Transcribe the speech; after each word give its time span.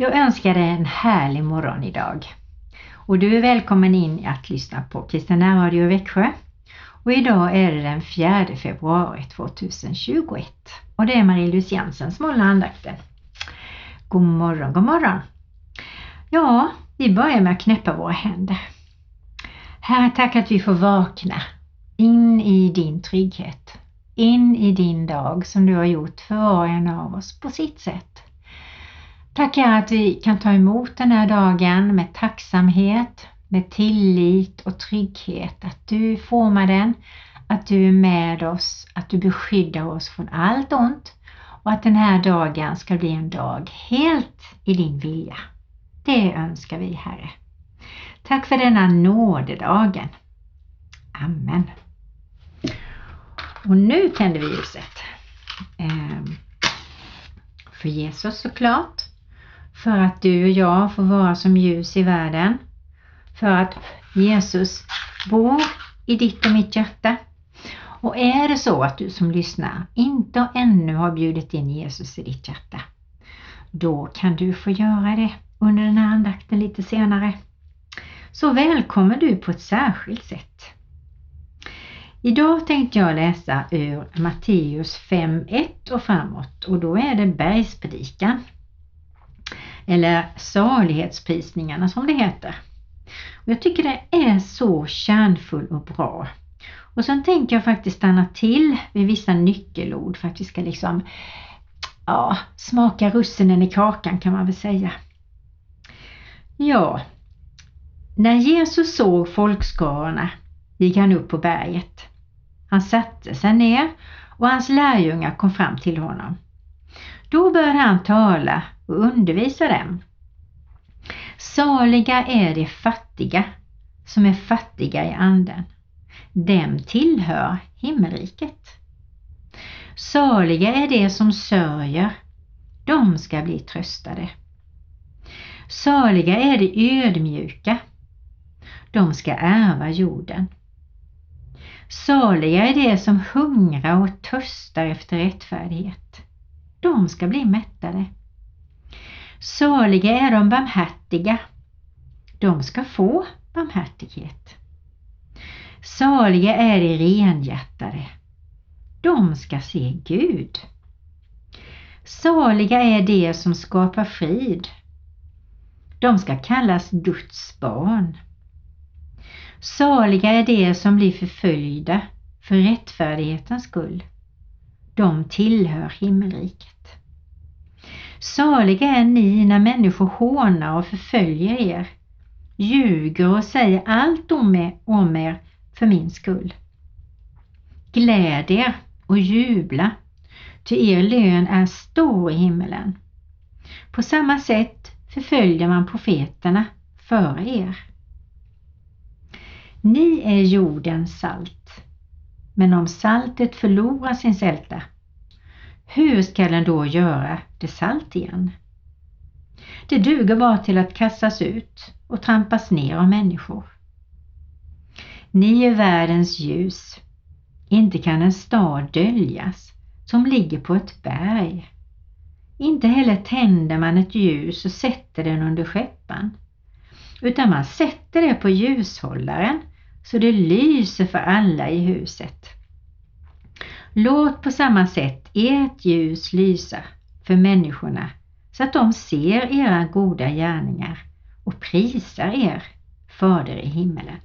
Jag 0.00 0.16
önskar 0.16 0.54
dig 0.54 0.68
en 0.68 0.84
härlig 0.84 1.44
morgon 1.44 1.84
idag. 1.84 2.26
Och 2.94 3.18
du 3.18 3.36
är 3.36 3.42
välkommen 3.42 3.94
in 3.94 4.26
att 4.26 4.50
lyssna 4.50 4.82
på 4.90 5.02
Kristina 5.02 5.66
Radio 5.66 5.84
i 5.84 5.86
Växjö. 5.86 6.32
Och 7.02 7.12
idag 7.12 7.56
är 7.56 7.72
det 7.72 7.82
den 7.82 8.02
4 8.02 8.46
februari 8.56 9.22
2021 9.22 10.46
och 10.96 11.06
det 11.06 11.14
är 11.14 11.22
Marie-Louise 11.22 11.74
Jensen 11.74 12.12
som 12.12 12.24
håller 12.24 12.44
andakten. 12.44 12.94
God 14.08 14.22
morgon, 14.22 14.72
god 14.72 14.82
morgon! 14.82 15.18
Ja, 16.30 16.70
vi 16.96 17.14
börjar 17.14 17.40
med 17.40 17.52
att 17.52 17.60
knäppa 17.60 17.96
våra 17.96 18.12
händer. 18.12 18.58
Herre, 19.80 20.10
tack 20.16 20.36
att 20.36 20.50
vi 20.50 20.60
får 20.60 20.74
vakna 20.74 21.42
in 21.96 22.40
i 22.40 22.72
din 22.72 23.02
trygghet, 23.02 23.78
in 24.14 24.56
i 24.56 24.72
din 24.72 25.06
dag 25.06 25.46
som 25.46 25.66
du 25.66 25.74
har 25.74 25.84
gjort 25.84 26.20
för 26.20 26.34
var 26.34 26.58
och 26.58 26.68
en 26.68 26.88
av 26.88 27.14
oss 27.14 27.40
på 27.40 27.50
sitt 27.50 27.80
sätt. 27.80 28.07
Tackar 29.38 29.72
att 29.72 29.92
vi 29.92 30.14
kan 30.14 30.38
ta 30.38 30.52
emot 30.52 30.96
den 30.96 31.10
här 31.10 31.28
dagen 31.28 31.94
med 31.94 32.14
tacksamhet, 32.14 33.26
med 33.48 33.70
tillit 33.70 34.60
och 34.60 34.78
trygghet. 34.78 35.64
Att 35.64 35.88
du 35.88 36.16
formar 36.16 36.66
den, 36.66 36.94
att 37.46 37.66
du 37.66 37.88
är 37.88 37.92
med 37.92 38.42
oss, 38.42 38.86
att 38.94 39.08
du 39.08 39.18
beskyddar 39.18 39.86
oss 39.86 40.08
från 40.08 40.28
allt 40.28 40.72
ont 40.72 41.12
och 41.62 41.70
att 41.70 41.82
den 41.82 41.96
här 41.96 42.22
dagen 42.22 42.76
ska 42.76 42.96
bli 42.96 43.12
en 43.12 43.30
dag 43.30 43.70
helt 43.88 44.42
i 44.64 44.74
din 44.74 44.98
vilja. 44.98 45.36
Det 46.04 46.32
önskar 46.32 46.78
vi 46.78 46.92
Herre. 46.92 47.30
Tack 48.22 48.46
för 48.46 48.58
denna 48.58 48.88
nådedagen. 48.88 50.08
Amen. 51.12 51.70
Och 53.64 53.76
nu 53.76 54.08
tänder 54.08 54.40
vi 54.40 54.46
ljuset. 54.46 55.02
Ehm, 55.76 56.36
för 57.72 57.88
Jesus 57.88 58.40
såklart. 58.40 59.07
För 59.82 59.98
att 59.98 60.22
du 60.22 60.44
och 60.44 60.50
jag 60.50 60.94
får 60.94 61.02
vara 61.02 61.34
som 61.34 61.56
ljus 61.56 61.96
i 61.96 62.02
världen. 62.02 62.58
För 63.34 63.46
att 63.46 63.74
Jesus 64.14 64.84
bor 65.30 65.62
i 66.06 66.16
ditt 66.16 66.46
och 66.46 66.52
mitt 66.52 66.76
hjärta. 66.76 67.16
Och 68.00 68.16
är 68.16 68.48
det 68.48 68.58
så 68.58 68.82
att 68.82 68.98
du 68.98 69.10
som 69.10 69.30
lyssnar 69.30 69.86
inte 69.94 70.48
ännu 70.54 70.94
har 70.94 71.12
bjudit 71.12 71.54
in 71.54 71.70
Jesus 71.70 72.18
i 72.18 72.22
ditt 72.22 72.48
hjärta, 72.48 72.80
då 73.70 74.06
kan 74.06 74.36
du 74.36 74.54
få 74.54 74.70
göra 74.70 75.16
det 75.16 75.32
under 75.58 75.82
den 75.82 75.98
här 75.98 76.14
andakten 76.14 76.60
lite 76.60 76.82
senare. 76.82 77.32
Så 78.32 78.52
välkommer 78.52 79.16
du 79.16 79.36
på 79.36 79.50
ett 79.50 79.60
särskilt 79.60 80.24
sätt. 80.24 80.64
Idag 82.22 82.66
tänkte 82.66 82.98
jag 82.98 83.14
läsa 83.14 83.64
ur 83.70 84.22
Matteus 84.22 85.00
5.1 85.10 85.92
och 85.92 86.02
framåt 86.02 86.64
och 86.64 86.80
då 86.80 86.96
är 86.96 87.14
det 87.14 87.26
bergspredikan 87.26 88.44
eller 89.88 90.26
salighetsprisningarna 90.36 91.88
som 91.88 92.06
det 92.06 92.12
heter. 92.12 92.54
Och 93.36 93.48
jag 93.48 93.62
tycker 93.62 93.82
det 93.82 94.00
är 94.10 94.38
så 94.38 94.86
kärnfull 94.86 95.66
och 95.66 95.84
bra. 95.84 96.26
Och 96.94 97.04
sen 97.04 97.24
tänker 97.24 97.56
jag 97.56 97.64
faktiskt 97.64 97.96
stanna 97.96 98.26
till 98.34 98.76
vid 98.92 99.06
vissa 99.06 99.34
nyckelord 99.34 100.16
för 100.16 100.28
att 100.28 100.40
vi 100.40 100.44
ska 100.44 100.60
liksom 100.60 101.02
ja, 102.06 102.36
smaka 102.56 103.10
russinen 103.10 103.62
i 103.62 103.70
kakan 103.70 104.18
kan 104.18 104.32
man 104.32 104.46
väl 104.46 104.54
säga. 104.54 104.92
Ja, 106.56 107.00
när 108.16 108.34
Jesus 108.34 108.96
såg 108.96 109.28
folkskarorna 109.28 110.30
gick 110.76 110.96
han 110.96 111.12
upp 111.12 111.28
på 111.28 111.38
berget. 111.38 112.02
Han 112.70 112.80
satte 112.80 113.34
sig 113.34 113.52
ner 113.52 113.90
och 114.38 114.48
hans 114.48 114.68
lärjungar 114.68 115.36
kom 115.36 115.50
fram 115.50 115.76
till 115.78 115.98
honom. 115.98 116.36
Då 117.28 117.50
började 117.50 117.78
han 117.78 118.02
tala 118.02 118.62
och 118.88 119.04
undervisa 119.04 119.68
dem. 119.68 120.02
Saliga 121.38 122.26
är 122.26 122.54
de 122.54 122.66
fattiga 122.66 123.44
som 124.06 124.26
är 124.26 124.34
fattiga 124.34 125.04
i 125.04 125.12
anden. 125.12 125.62
Dem 126.32 126.78
tillhör 126.78 127.56
himmelriket. 127.76 128.68
Saliga 129.96 130.74
är 130.74 130.88
de 130.88 131.10
som 131.10 131.32
sörjer. 131.32 132.10
De 132.84 133.18
ska 133.18 133.42
bli 133.42 133.58
tröstade. 133.58 134.30
Saliga 135.68 136.36
är 136.36 136.58
de 136.58 137.00
ödmjuka. 137.02 137.78
De 138.90 139.14
ska 139.14 139.34
ärva 139.34 139.90
jorden. 139.90 140.46
Saliga 141.88 142.68
är 142.68 142.74
de 142.74 142.98
som 142.98 143.20
hungrar 143.32 144.00
och 144.00 144.22
törstar 144.22 144.86
efter 144.86 145.18
rättfärdighet. 145.18 146.22
De 146.80 147.08
ska 147.08 147.26
bli 147.26 147.44
mättade. 147.44 148.04
Saliga 149.40 150.18
är 150.18 150.30
de 150.30 150.48
barmhärtiga. 150.48 151.38
De 152.38 152.62
ska 152.62 152.84
få 152.84 153.26
barmhärtighet. 153.54 154.54
Saliga 155.82 156.56
är 156.56 156.80
de 156.80 156.98
renhjärtade. 156.98 158.06
De 159.00 159.36
ska 159.36 159.60
se 159.60 159.92
Gud. 160.04 160.58
Saliga 162.04 162.82
är 162.82 163.02
de 163.02 163.34
som 163.34 163.54
skapar 163.54 164.04
frid. 164.04 164.68
De 165.98 166.18
ska 166.18 166.38
kallas 166.38 166.90
Guds 166.90 167.60
barn. 167.60 168.16
Saliga 169.60 170.30
är 170.30 170.46
de 170.46 170.74
som 170.74 170.96
blir 170.96 171.12
förföljda 171.12 172.00
för 172.40 172.54
rättfärdighetens 172.56 173.64
skull. 173.64 174.02
De 174.94 175.24
tillhör 175.24 175.92
himmelriket. 176.00 176.77
Saliga 178.20 178.86
är 178.86 179.04
ni 179.04 179.44
när 179.44 179.58
människor 179.58 180.06
hånar 180.06 180.78
och 180.78 180.86
förföljer 180.86 181.60
er, 181.60 181.88
ljuger 182.56 183.36
och 183.36 183.44
säger 183.44 183.82
allt 183.86 184.32
om 184.32 184.54
er, 184.54 184.76
om 184.84 185.16
er 185.16 185.42
för 185.74 185.86
min 185.86 186.10
skull. 186.10 186.54
Gläd 187.92 188.50
er 188.50 188.76
och 189.06 189.18
jubla, 189.18 189.90
ty 190.64 190.90
er 190.90 191.02
lön 191.02 191.46
är 191.46 191.66
stor 191.66 192.30
i 192.30 192.34
himmelen. 192.34 192.98
På 193.92 194.02
samma 194.02 194.38
sätt 194.38 194.90
förföljer 195.14 195.68
man 195.68 195.86
profeterna 195.86 196.64
före 196.98 197.48
er. 197.48 197.78
Ni 199.80 200.20
är 200.24 200.42
jordens 200.42 201.20
salt, 201.20 201.84
men 202.54 202.72
om 202.72 202.88
saltet 202.88 203.56
förlorar 203.56 204.14
sin 204.14 204.34
sälta, 204.34 204.82
hur 205.90 206.22
ska 206.22 206.48
den 206.48 206.64
då 206.64 206.86
göra 206.86 207.38
det 207.58 207.68
salt 207.68 208.16
igen? 208.16 208.50
Det 209.88 209.98
duger 209.98 210.36
bara 210.36 210.58
till 210.58 210.78
att 210.78 210.94
kastas 210.94 211.42
ut 211.42 211.94
och 212.06 212.22
trampas 212.22 212.70
ner 212.70 212.96
av 212.96 213.08
människor. 213.08 213.64
Ni 215.30 215.62
är 215.62 215.74
världens 215.74 216.38
ljus. 216.38 217.00
Inte 217.68 217.98
kan 217.98 218.22
en 218.22 218.32
stad 218.32 218.92
döljas 218.92 219.72
som 220.06 220.26
ligger 220.26 220.60
på 220.60 220.74
ett 220.74 221.02
berg. 221.02 221.68
Inte 222.58 222.88
heller 222.88 223.16
tänder 223.16 223.78
man 223.78 223.98
ett 223.98 224.14
ljus 224.14 224.64
och 224.64 224.70
sätter 224.70 225.24
den 225.24 225.42
under 225.42 225.64
skeppan, 225.64 226.36
utan 227.22 227.50
man 227.50 227.64
sätter 227.64 228.22
det 228.22 228.34
på 228.34 228.48
ljushållaren 228.48 229.60
så 230.04 230.18
det 230.18 230.32
lyser 230.32 231.06
för 231.06 231.18
alla 231.18 231.70
i 231.70 231.78
huset. 231.78 232.57
Låt 234.00 234.42
på 234.42 234.50
samma 234.50 234.86
sätt 234.86 235.30
ert 235.34 235.84
ljus 235.84 236.32
lysa 236.32 236.78
för 237.26 237.36
människorna 237.36 238.10
så 238.52 238.64
att 238.64 238.72
de 238.72 238.92
ser 238.92 239.60
era 239.60 239.84
goda 239.84 240.30
gärningar 240.30 241.02
och 241.44 241.60
prisar 241.60 242.28
er 242.28 242.62
Fader 243.08 243.56
i 243.56 243.66
himmelen. 243.66 244.20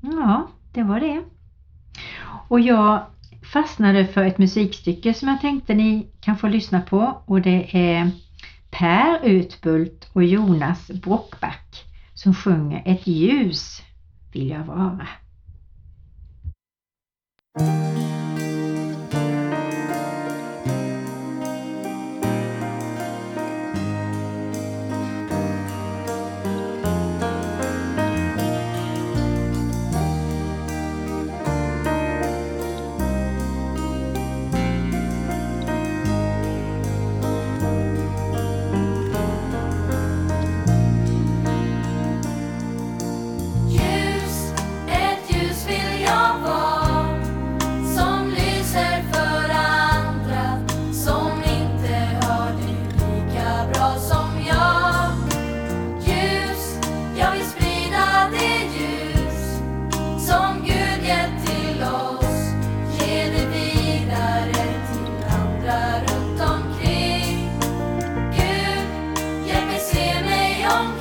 Ja, 0.00 0.48
det 0.72 0.82
var 0.82 1.00
det. 1.00 1.22
Och 2.48 2.60
jag 2.60 3.06
fastnade 3.52 4.06
för 4.06 4.24
ett 4.24 4.38
musikstycke 4.38 5.14
som 5.14 5.28
jag 5.28 5.40
tänkte 5.40 5.74
ni 5.74 6.06
kan 6.20 6.36
få 6.36 6.48
lyssna 6.48 6.80
på 6.80 7.22
och 7.26 7.40
det 7.40 7.76
är 7.76 8.10
Per 8.70 9.24
Utbult 9.24 10.10
och 10.12 10.24
Jonas 10.24 10.90
Brockback 10.90 11.84
som 12.14 12.34
sjunger 12.34 12.82
Ett 12.86 13.06
ljus 13.06 13.82
vill 14.32 14.50
jag 14.50 14.64
vara. 14.64 15.08
영광 70.66 70.95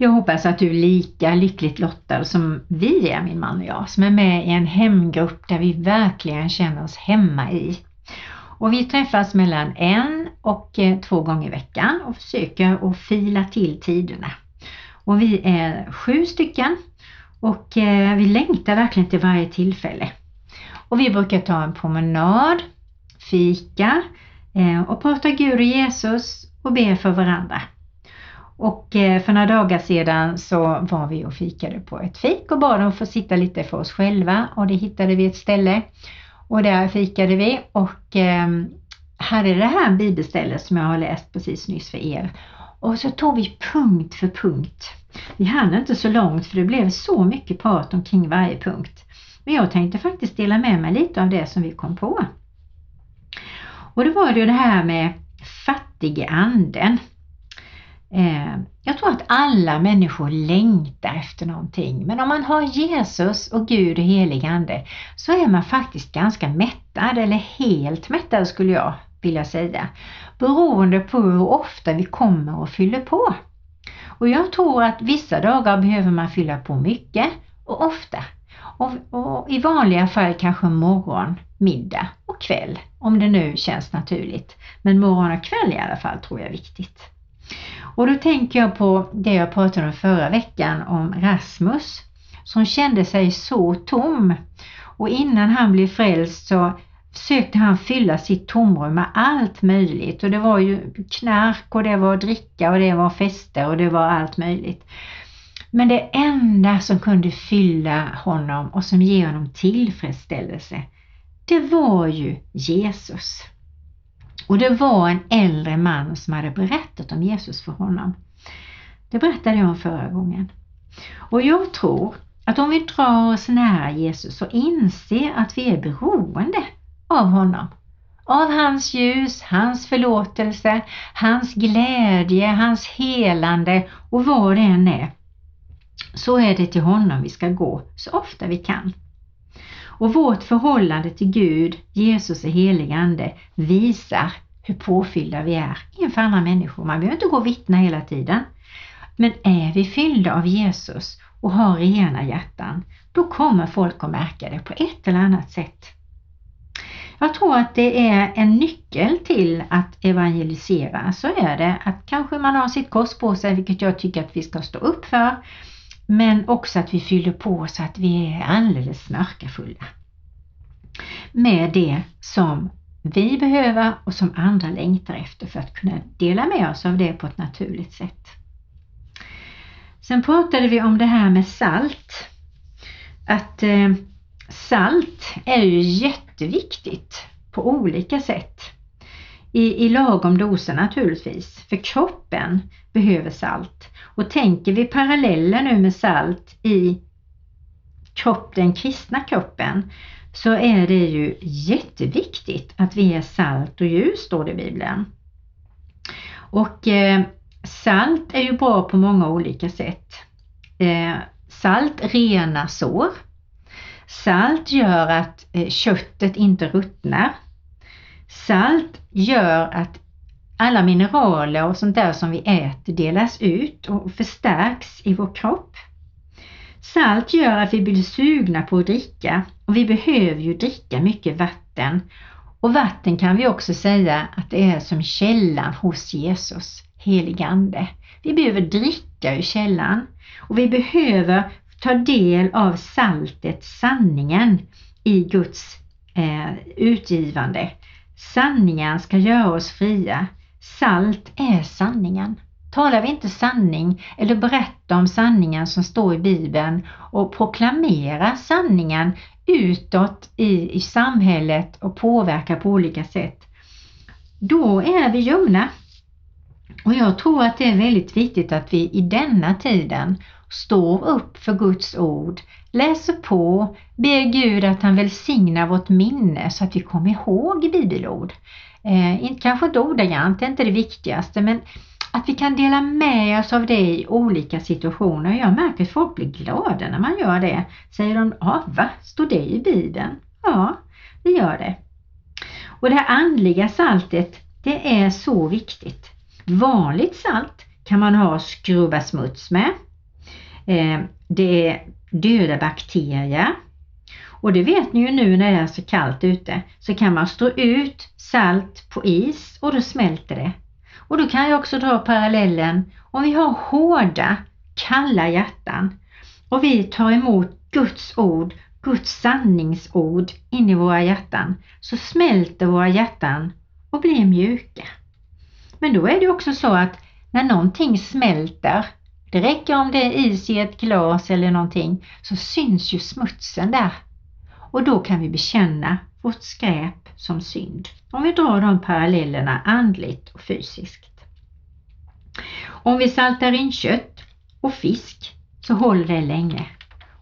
Jag 0.00 0.10
hoppas 0.10 0.46
att 0.46 0.58
du 0.58 0.66
är 0.66 0.74
lika 0.74 1.34
lyckligt 1.34 1.78
lottad 1.78 2.24
som 2.24 2.60
vi 2.68 3.08
är, 3.08 3.22
min 3.22 3.40
man 3.40 3.58
och 3.58 3.64
jag, 3.64 3.88
som 3.88 4.02
är 4.02 4.10
med 4.10 4.46
i 4.46 4.50
en 4.50 4.66
hemgrupp 4.66 5.48
där 5.48 5.58
vi 5.58 5.72
verkligen 5.72 6.48
känner 6.48 6.84
oss 6.84 6.96
hemma 6.96 7.52
i. 7.52 7.78
Och 8.58 8.72
vi 8.72 8.84
träffas 8.84 9.34
mellan 9.34 9.76
en 9.76 10.28
och 10.40 10.78
eh, 10.78 11.00
två 11.00 11.20
gånger 11.20 11.48
i 11.48 11.50
veckan 11.50 12.00
och 12.04 12.16
försöker 12.16 12.90
att 12.90 12.98
fila 12.98 13.44
till 13.44 13.80
tiderna. 13.80 14.30
Och 15.04 15.22
vi 15.22 15.40
är 15.44 15.92
sju 15.92 16.26
stycken 16.26 16.76
och 17.40 17.76
eh, 17.76 18.16
vi 18.16 18.26
längtar 18.26 18.76
verkligen 18.76 19.08
till 19.08 19.18
varje 19.18 19.48
tillfälle. 19.48 20.12
Och 20.88 21.00
vi 21.00 21.10
brukar 21.10 21.40
ta 21.40 21.62
en 21.62 21.74
promenad, 21.74 22.62
fika 23.30 24.02
eh, 24.54 24.82
och 24.82 25.02
prata 25.02 25.30
Gud 25.30 25.54
och 25.54 25.62
Jesus 25.62 26.46
och 26.62 26.72
be 26.72 26.96
för 26.96 27.10
varandra. 27.10 27.62
Och 28.58 28.96
eh, 28.96 29.22
för 29.22 29.32
några 29.32 29.46
dagar 29.46 29.78
sedan 29.78 30.38
så 30.38 30.86
var 30.90 31.06
vi 31.06 31.24
och 31.24 31.34
fikade 31.34 31.80
på 31.80 32.00
ett 32.00 32.18
fik 32.18 32.50
och 32.50 32.58
bad 32.58 32.80
dem 32.80 32.92
få 32.92 33.06
sitta 33.06 33.36
lite 33.36 33.64
för 33.64 33.78
oss 33.78 33.92
själva 33.92 34.48
och 34.56 34.66
det 34.66 34.74
hittade 34.74 35.14
vi 35.14 35.26
ett 35.26 35.36
ställe. 35.36 35.82
Och 36.48 36.62
där 36.62 36.88
fikade 36.88 37.36
vi 37.36 37.60
och 37.72 38.16
ehm, 38.16 38.68
här 39.18 39.36
hade 39.38 39.54
det 39.54 39.66
här 39.66 39.90
bibelstället 39.90 40.62
som 40.62 40.76
jag 40.76 40.84
har 40.84 40.98
läst 40.98 41.32
precis 41.32 41.68
nyss 41.68 41.90
för 41.90 41.98
er. 41.98 42.32
Och 42.80 42.98
så 42.98 43.10
tog 43.10 43.36
vi 43.36 43.56
punkt 43.72 44.14
för 44.14 44.28
punkt. 44.28 44.84
Vi 45.36 45.44
hann 45.44 45.74
inte 45.74 45.94
så 45.94 46.08
långt 46.08 46.46
för 46.46 46.56
det 46.56 46.64
blev 46.64 46.90
så 46.90 47.24
mycket 47.24 47.62
prat 47.62 47.94
omkring 47.94 48.28
varje 48.28 48.58
punkt. 48.58 49.04
Men 49.44 49.54
jag 49.54 49.70
tänkte 49.70 49.98
faktiskt 49.98 50.36
dela 50.36 50.58
med 50.58 50.80
mig 50.80 50.94
lite 50.94 51.22
av 51.22 51.30
det 51.30 51.46
som 51.46 51.62
vi 51.62 51.70
kom 51.70 51.96
på. 51.96 52.24
Och 53.94 54.04
det 54.04 54.10
var 54.10 54.32
ju 54.32 54.46
det 54.46 54.52
här 54.52 54.84
med 54.84 55.12
fattige 55.66 56.26
anden. 56.28 56.98
Eh, 58.10 58.56
jag 58.82 58.98
tror 58.98 59.10
att 59.10 59.24
alla 59.26 59.78
människor 59.78 60.30
längtar 60.30 61.14
efter 61.14 61.46
någonting 61.46 62.06
men 62.06 62.20
om 62.20 62.28
man 62.28 62.44
har 62.44 62.62
Jesus 62.62 63.48
och 63.48 63.68
Gud 63.68 63.98
och 63.98 64.04
helig 64.04 64.46
ande 64.46 64.86
så 65.16 65.32
är 65.32 65.46
man 65.46 65.62
faktiskt 65.62 66.12
ganska 66.12 66.48
mättad 66.48 67.18
eller 67.18 67.36
helt 67.36 68.08
mättad 68.08 68.48
skulle 68.48 68.72
jag 68.72 68.94
vilja 69.20 69.44
säga 69.44 69.88
beroende 70.38 71.00
på 71.00 71.20
hur 71.20 71.42
ofta 71.42 71.92
vi 71.92 72.04
kommer 72.04 72.60
och 72.60 72.68
fyller 72.68 73.00
på. 73.00 73.34
Och 74.18 74.28
jag 74.28 74.52
tror 74.52 74.82
att 74.82 75.02
vissa 75.02 75.40
dagar 75.40 75.78
behöver 75.78 76.10
man 76.10 76.28
fylla 76.28 76.58
på 76.58 76.74
mycket 76.74 77.26
och 77.64 77.86
ofta. 77.86 78.24
Och, 78.78 78.92
och, 79.10 79.50
i 79.50 79.58
vanliga 79.58 80.06
fall 80.06 80.34
kanske 80.34 80.66
morgon, 80.66 81.34
middag 81.58 82.08
och 82.26 82.40
kväll 82.40 82.78
om 82.98 83.18
det 83.18 83.28
nu 83.28 83.56
känns 83.56 83.92
naturligt. 83.92 84.56
Men 84.82 85.00
morgon 85.00 85.32
och 85.32 85.44
kväll 85.44 85.72
i 85.72 85.78
alla 85.78 85.96
fall 85.96 86.18
tror 86.18 86.40
jag 86.40 86.48
är 86.48 86.52
viktigt. 86.52 87.00
Och 87.94 88.06
då 88.06 88.14
tänker 88.14 88.58
jag 88.58 88.78
på 88.78 89.08
det 89.12 89.34
jag 89.34 89.52
pratade 89.52 89.86
om 89.86 89.92
förra 89.92 90.30
veckan 90.30 90.82
om 90.82 91.14
Rasmus 91.20 92.02
som 92.44 92.64
kände 92.64 93.04
sig 93.04 93.30
så 93.30 93.74
tom. 93.74 94.34
Och 94.98 95.08
innan 95.08 95.50
han 95.50 95.72
blev 95.72 95.86
frälst 95.86 96.46
så 96.46 96.72
försökte 97.12 97.58
han 97.58 97.78
fylla 97.78 98.18
sitt 98.18 98.48
tomrum 98.48 98.94
med 98.94 99.06
allt 99.14 99.62
möjligt 99.62 100.22
och 100.22 100.30
det 100.30 100.38
var 100.38 100.58
ju 100.58 100.92
knark 101.10 101.74
och 101.74 101.82
det 101.82 101.96
var 101.96 102.16
dricka 102.16 102.70
och 102.70 102.78
det 102.78 102.94
var 102.94 103.10
fester 103.10 103.68
och 103.68 103.76
det 103.76 103.88
var 103.88 104.02
allt 104.02 104.36
möjligt. 104.36 104.84
Men 105.70 105.88
det 105.88 106.00
enda 106.00 106.80
som 106.80 106.98
kunde 106.98 107.30
fylla 107.30 108.08
honom 108.24 108.68
och 108.68 108.84
som 108.84 109.02
ger 109.02 109.26
honom 109.26 109.52
tillfredsställelse, 109.52 110.82
det 111.44 111.60
var 111.60 112.06
ju 112.06 112.36
Jesus. 112.52 113.42
Och 114.48 114.58
det 114.58 114.70
var 114.70 115.08
en 115.08 115.20
äldre 115.30 115.76
man 115.76 116.16
som 116.16 116.34
hade 116.34 116.50
berättat 116.50 117.12
om 117.12 117.22
Jesus 117.22 117.62
för 117.62 117.72
honom. 117.72 118.14
Det 119.10 119.18
berättade 119.18 119.56
jag 119.56 119.68
om 119.68 119.76
förra 119.76 120.08
gången. 120.08 120.52
Och 121.30 121.42
jag 121.42 121.72
tror 121.72 122.14
att 122.44 122.58
om 122.58 122.70
vi 122.70 122.78
drar 122.78 123.32
oss 123.32 123.48
nära 123.48 123.90
Jesus 123.90 124.42
och 124.42 124.52
inser 124.52 125.32
att 125.36 125.58
vi 125.58 125.70
är 125.70 125.82
beroende 125.82 126.64
av 127.06 127.26
honom, 127.26 127.66
av 128.24 128.50
hans 128.52 128.94
ljus, 128.94 129.42
hans 129.42 129.86
förlåtelse, 129.86 130.80
hans 131.14 131.54
glädje, 131.54 132.46
hans 132.46 132.86
helande 132.86 133.88
och 134.10 134.24
vad 134.24 134.56
det 134.56 134.62
än 134.62 134.88
är, 134.88 135.10
så 136.14 136.38
är 136.38 136.56
det 136.56 136.66
till 136.66 136.82
honom 136.82 137.22
vi 137.22 137.28
ska 137.28 137.48
gå 137.48 137.82
så 137.96 138.10
ofta 138.10 138.46
vi 138.46 138.56
kan. 138.56 138.92
Och 139.98 140.14
vårt 140.14 140.42
förhållande 140.42 141.10
till 141.10 141.30
Gud, 141.30 141.78
Jesus 141.92 142.44
och 142.44 142.50
helig 142.50 142.92
Ande 142.92 143.34
visar 143.54 144.32
hur 144.62 144.74
påfyllda 144.74 145.42
vi 145.42 145.54
är 145.54 145.78
inför 145.96 146.20
andra 146.20 146.40
människor. 146.40 146.84
Man 146.84 147.00
behöver 147.00 147.16
inte 147.16 147.28
gå 147.28 147.36
och 147.36 147.46
vittna 147.46 147.76
hela 147.76 148.00
tiden. 148.00 148.40
Men 149.16 149.32
är 149.44 149.72
vi 149.72 149.84
fyllda 149.84 150.34
av 150.34 150.46
Jesus 150.46 151.20
och 151.40 151.52
har 151.52 151.76
rena 151.76 152.24
hjärtan, 152.24 152.84
då 153.12 153.24
kommer 153.24 153.66
folk 153.66 154.04
att 154.04 154.10
märka 154.10 154.50
det 154.50 154.58
på 154.58 154.72
ett 154.72 155.08
eller 155.08 155.18
annat 155.18 155.50
sätt. 155.50 155.86
Jag 157.18 157.34
tror 157.34 157.56
att 157.56 157.74
det 157.74 158.08
är 158.08 158.32
en 158.34 158.56
nyckel 158.56 159.18
till 159.18 159.64
att 159.70 160.04
evangelisera. 160.04 161.12
Så 161.12 161.26
är 161.26 161.58
det 161.58 161.76
att 161.84 162.06
kanske 162.06 162.38
man 162.38 162.56
har 162.56 162.68
sitt 162.68 162.90
kors 162.90 163.18
på 163.18 163.34
sig, 163.34 163.54
vilket 163.54 163.82
jag 163.82 163.98
tycker 163.98 164.20
att 164.24 164.36
vi 164.36 164.42
ska 164.42 164.62
stå 164.62 164.78
upp 164.78 165.04
för. 165.04 165.36
Men 166.10 166.48
också 166.48 166.78
att 166.78 166.94
vi 166.94 167.00
fyller 167.00 167.32
på 167.32 167.66
så 167.66 167.82
att 167.82 167.98
vi 167.98 168.26
är 168.26 168.40
alldeles 168.40 169.04
smörkafulla 169.04 169.84
med 171.32 171.72
det 171.72 172.02
som 172.20 172.70
vi 173.02 173.38
behöver 173.38 173.94
och 174.04 174.14
som 174.14 174.32
andra 174.36 174.68
längtar 174.68 175.14
efter 175.14 175.46
för 175.46 175.60
att 175.60 175.74
kunna 175.74 175.98
dela 176.16 176.46
med 176.46 176.70
oss 176.70 176.86
av 176.86 176.98
det 176.98 177.12
på 177.12 177.26
ett 177.26 177.38
naturligt 177.38 177.92
sätt. 177.92 178.28
Sen 180.00 180.22
pratade 180.22 180.68
vi 180.68 180.82
om 180.82 180.98
det 180.98 181.06
här 181.06 181.30
med 181.30 181.46
salt. 181.46 182.12
Att 183.26 183.62
eh, 183.62 183.92
salt 184.48 185.34
är 185.44 185.62
ju 185.62 185.80
jätteviktigt 185.80 187.26
på 187.52 187.68
olika 187.68 188.20
sätt. 188.20 188.60
I, 189.52 189.86
I 189.86 189.88
lagom 189.88 190.38
doser 190.38 190.74
naturligtvis, 190.74 191.66
för 191.68 191.76
kroppen 191.76 192.60
behöver 192.92 193.30
salt. 193.30 193.88
Och 194.02 194.30
tänker 194.30 194.72
vi 194.72 194.84
paralleller 194.84 195.62
nu 195.62 195.78
med 195.78 195.94
salt 195.94 196.58
i 196.62 196.98
kropp, 198.14 198.54
den 198.54 198.72
kristna 198.72 199.20
kroppen 199.20 199.90
så 200.32 200.52
är 200.52 200.86
det 200.86 201.06
ju 201.06 201.34
jätteviktigt 201.40 202.74
att 202.76 202.96
vi 202.96 203.14
är 203.14 203.22
salt 203.22 203.80
och 203.80 203.86
ljus, 203.86 204.20
står 204.20 204.44
det 204.44 204.50
i 204.50 204.54
Bibeln. 204.54 205.04
Och 206.50 206.88
eh, 206.88 207.22
salt 207.64 208.34
är 208.34 208.40
ju 208.40 208.52
bra 208.52 208.82
på 208.82 208.96
många 208.96 209.28
olika 209.28 209.68
sätt. 209.68 210.14
Eh, 210.78 211.14
salt 211.48 212.00
renar 212.00 212.66
sår. 212.66 213.08
Salt 214.06 214.72
gör 214.72 215.08
att 215.08 215.46
eh, 215.52 215.68
köttet 215.68 216.36
inte 216.36 216.68
ruttnar. 216.68 217.34
Salt 218.28 219.00
gör 219.10 219.74
att 219.74 220.00
alla 220.56 220.82
mineraler 220.82 221.66
och 221.66 221.76
sånt 221.76 221.94
där 221.94 222.12
som 222.12 222.30
vi 222.30 222.38
äter 222.38 222.92
delas 222.92 223.42
ut 223.42 223.86
och 223.86 224.12
förstärks 224.12 225.00
i 225.06 225.14
vår 225.14 225.34
kropp. 225.34 225.76
Salt 226.80 227.34
gör 227.34 227.58
att 227.58 227.74
vi 227.74 227.80
blir 227.80 228.02
sugna 228.02 228.62
på 228.62 228.78
att 228.78 228.86
dricka 228.86 229.42
och 229.64 229.76
vi 229.76 229.84
behöver 229.84 230.40
ju 230.40 230.54
dricka 230.54 231.00
mycket 231.00 231.36
vatten. 231.36 232.00
Och 232.60 232.74
vatten 232.74 233.16
kan 233.16 233.36
vi 233.36 233.46
också 233.46 233.74
säga 233.74 234.28
att 234.36 234.50
det 234.50 234.62
är 234.62 234.80
som 234.80 235.02
källan 235.02 235.74
hos 235.74 236.14
Jesus, 236.14 236.82
helig 236.96 237.42
Ande. 237.42 237.88
Vi 238.22 238.34
behöver 238.34 238.60
dricka 238.60 239.36
ur 239.36 239.42
källan 239.42 240.06
och 240.38 240.58
vi 240.58 240.68
behöver 240.68 241.50
ta 241.80 241.94
del 241.94 242.50
av 242.54 242.72
saltet, 242.76 243.64
sanningen 243.64 244.58
i 245.04 245.24
Guds 245.24 245.76
eh, 246.14 246.58
utgivande. 246.76 247.70
Sanningen 248.18 249.00
ska 249.00 249.18
göra 249.18 249.52
oss 249.52 249.70
fria. 249.70 250.26
Salt 250.60 251.32
är 251.36 251.62
sanningen. 251.62 252.40
Talar 252.70 253.02
vi 253.02 253.08
inte 253.08 253.28
sanning 253.28 254.02
eller 254.18 254.34
berättar 254.34 254.98
om 254.98 255.08
sanningen 255.08 255.66
som 255.66 255.82
står 255.82 256.14
i 256.14 256.18
Bibeln 256.18 256.86
och 257.12 257.36
proklamerar 257.36 258.34
sanningen 258.34 259.12
utåt 259.46 260.30
i, 260.36 260.70
i 260.76 260.80
samhället 260.80 261.76
och 261.80 261.96
påverkar 261.96 262.56
på 262.56 262.70
olika 262.70 263.04
sätt, 263.04 263.40
då 264.38 264.80
är 264.80 265.12
vi 265.12 265.18
ljumna. 265.18 265.68
Och 266.84 266.94
jag 266.94 267.18
tror 267.18 267.42
att 267.42 267.58
det 267.58 267.64
är 267.64 267.76
väldigt 267.76 268.16
viktigt 268.16 268.52
att 268.52 268.72
vi 268.72 268.90
i 268.92 269.00
denna 269.00 269.54
tiden 269.54 270.16
står 270.50 271.04
upp 271.04 271.38
för 271.38 271.54
Guds 271.54 271.96
ord, 271.96 272.40
läser 272.72 273.12
på, 273.12 273.76
ber 273.96 274.32
Gud 274.32 274.64
att 274.64 274.82
han 274.82 274.96
välsignar 274.96 275.66
vårt 275.66 275.88
minne 275.88 276.50
så 276.50 276.64
att 276.64 276.76
vi 276.76 276.80
kommer 276.80 277.10
ihåg 277.10 277.70
bibelord. 277.72 278.32
Eh, 278.82 279.36
kanske 279.40 279.66
inte 279.66 279.80
ordagrant, 279.80 280.38
det 280.38 280.44
är 280.46 280.50
inte 280.50 280.64
det 280.64 280.70
viktigaste, 280.70 281.40
men 281.40 281.60
att 282.10 282.28
vi 282.28 282.34
kan 282.34 282.56
dela 282.56 282.80
med 282.80 283.40
oss 283.40 283.52
av 283.52 283.66
det 283.66 283.80
i 283.80 284.06
olika 284.08 284.60
situationer. 284.60 285.38
Jag 285.38 285.52
märker 285.52 285.84
att 285.84 285.90
folk 285.90 286.14
blir 286.14 286.26
glada 286.26 286.88
när 286.90 286.98
man 286.98 287.18
gör 287.18 287.40
det. 287.40 287.64
Säger 287.96 288.14
de, 288.14 288.34
ja 288.40 288.62
va, 288.66 288.88
står 289.02 289.26
det 289.26 289.46
i 289.46 289.62
Bibeln? 289.64 290.16
Ja, 290.42 290.76
det 291.22 291.30
gör 291.30 291.58
det. 291.58 291.74
Och 292.80 292.90
det 292.90 292.94
här 292.94 293.16
andliga 293.16 293.68
saltet, 293.68 294.36
det 294.62 295.00
är 295.00 295.10
så 295.10 295.48
viktigt. 295.48 296.10
Vanligt 296.44 297.16
salt 297.16 297.64
kan 297.84 298.00
man 298.00 298.14
ha 298.14 298.38
skrubba 298.38 299.00
smuts 299.00 299.50
med, 299.50 299.70
Eh, 300.68 301.00
det 301.28 301.68
är 301.68 301.82
döda 302.10 302.56
bakterier. 302.56 303.54
Och 304.40 304.52
det 304.52 304.62
vet 304.62 304.92
ni 304.92 305.00
ju 305.00 305.10
nu 305.10 305.36
när 305.36 305.52
det 305.52 305.58
är 305.58 305.66
så 305.66 305.82
kallt 305.82 306.24
ute 306.24 306.62
så 306.78 306.94
kan 306.94 307.14
man 307.14 307.26
stå 307.26 307.48
ut 307.48 308.08
salt 308.16 308.90
på 308.90 309.04
is 309.04 309.58
och 309.60 309.74
då 309.74 309.80
smälter 309.80 310.36
det. 310.36 310.52
Och 310.96 311.18
då 311.18 311.28
kan 311.28 311.50
jag 311.50 311.58
också 311.58 311.78
dra 311.78 311.98
parallellen 311.98 312.90
om 313.10 313.22
vi 313.22 313.32
har 313.32 313.52
hårda, 313.52 314.36
kalla 314.74 315.28
hjärtan 315.28 315.98
och 316.48 316.64
vi 316.64 316.84
tar 316.84 317.12
emot 317.12 317.50
Guds 317.70 318.18
ord, 318.18 318.54
Guds 318.82 319.20
sanningsord 319.20 320.30
in 320.50 320.70
i 320.70 320.74
våra 320.74 321.02
hjärtan 321.02 321.54
så 321.80 321.96
smälter 321.96 322.66
våra 322.66 322.88
hjärtan 322.88 323.52
och 323.90 324.00
blir 324.00 324.24
mjuka. 324.24 324.84
Men 325.78 325.92
då 325.92 326.06
är 326.06 326.20
det 326.20 326.28
också 326.28 326.52
så 326.52 326.74
att 326.74 326.98
när 327.30 327.42
någonting 327.42 327.98
smälter, 327.98 328.86
det 329.30 329.40
räcker 329.40 329.76
om 329.76 329.92
det 329.92 330.02
är 330.04 330.26
is 330.26 330.50
i 330.50 330.58
ett 330.58 330.80
glas 330.80 331.30
eller 331.30 331.50
någonting, 331.50 332.06
så 332.22 332.36
syns 332.36 332.92
ju 332.92 332.98
smutsen 332.98 333.70
där. 333.70 333.92
Och 334.70 334.84
då 334.84 334.98
kan 334.98 335.20
vi 335.20 335.28
bekänna 335.28 335.98
vårt 336.22 336.42
skräp 336.42 337.08
som 337.16 337.40
synd. 337.40 337.88
Om 338.10 338.22
vi 338.22 338.32
drar 338.32 338.60
de 338.60 338.80
parallellerna 338.80 339.62
andligt 339.64 340.28
och 340.28 340.40
fysiskt. 340.40 341.04
Om 342.66 342.98
vi 342.98 343.08
saltar 343.08 343.52
in 343.52 343.72
kött 343.72 344.20
och 344.60 344.74
fisk 344.74 345.34
så 345.60 345.74
håller 345.74 346.04
det 346.04 346.20
länge. 346.20 346.66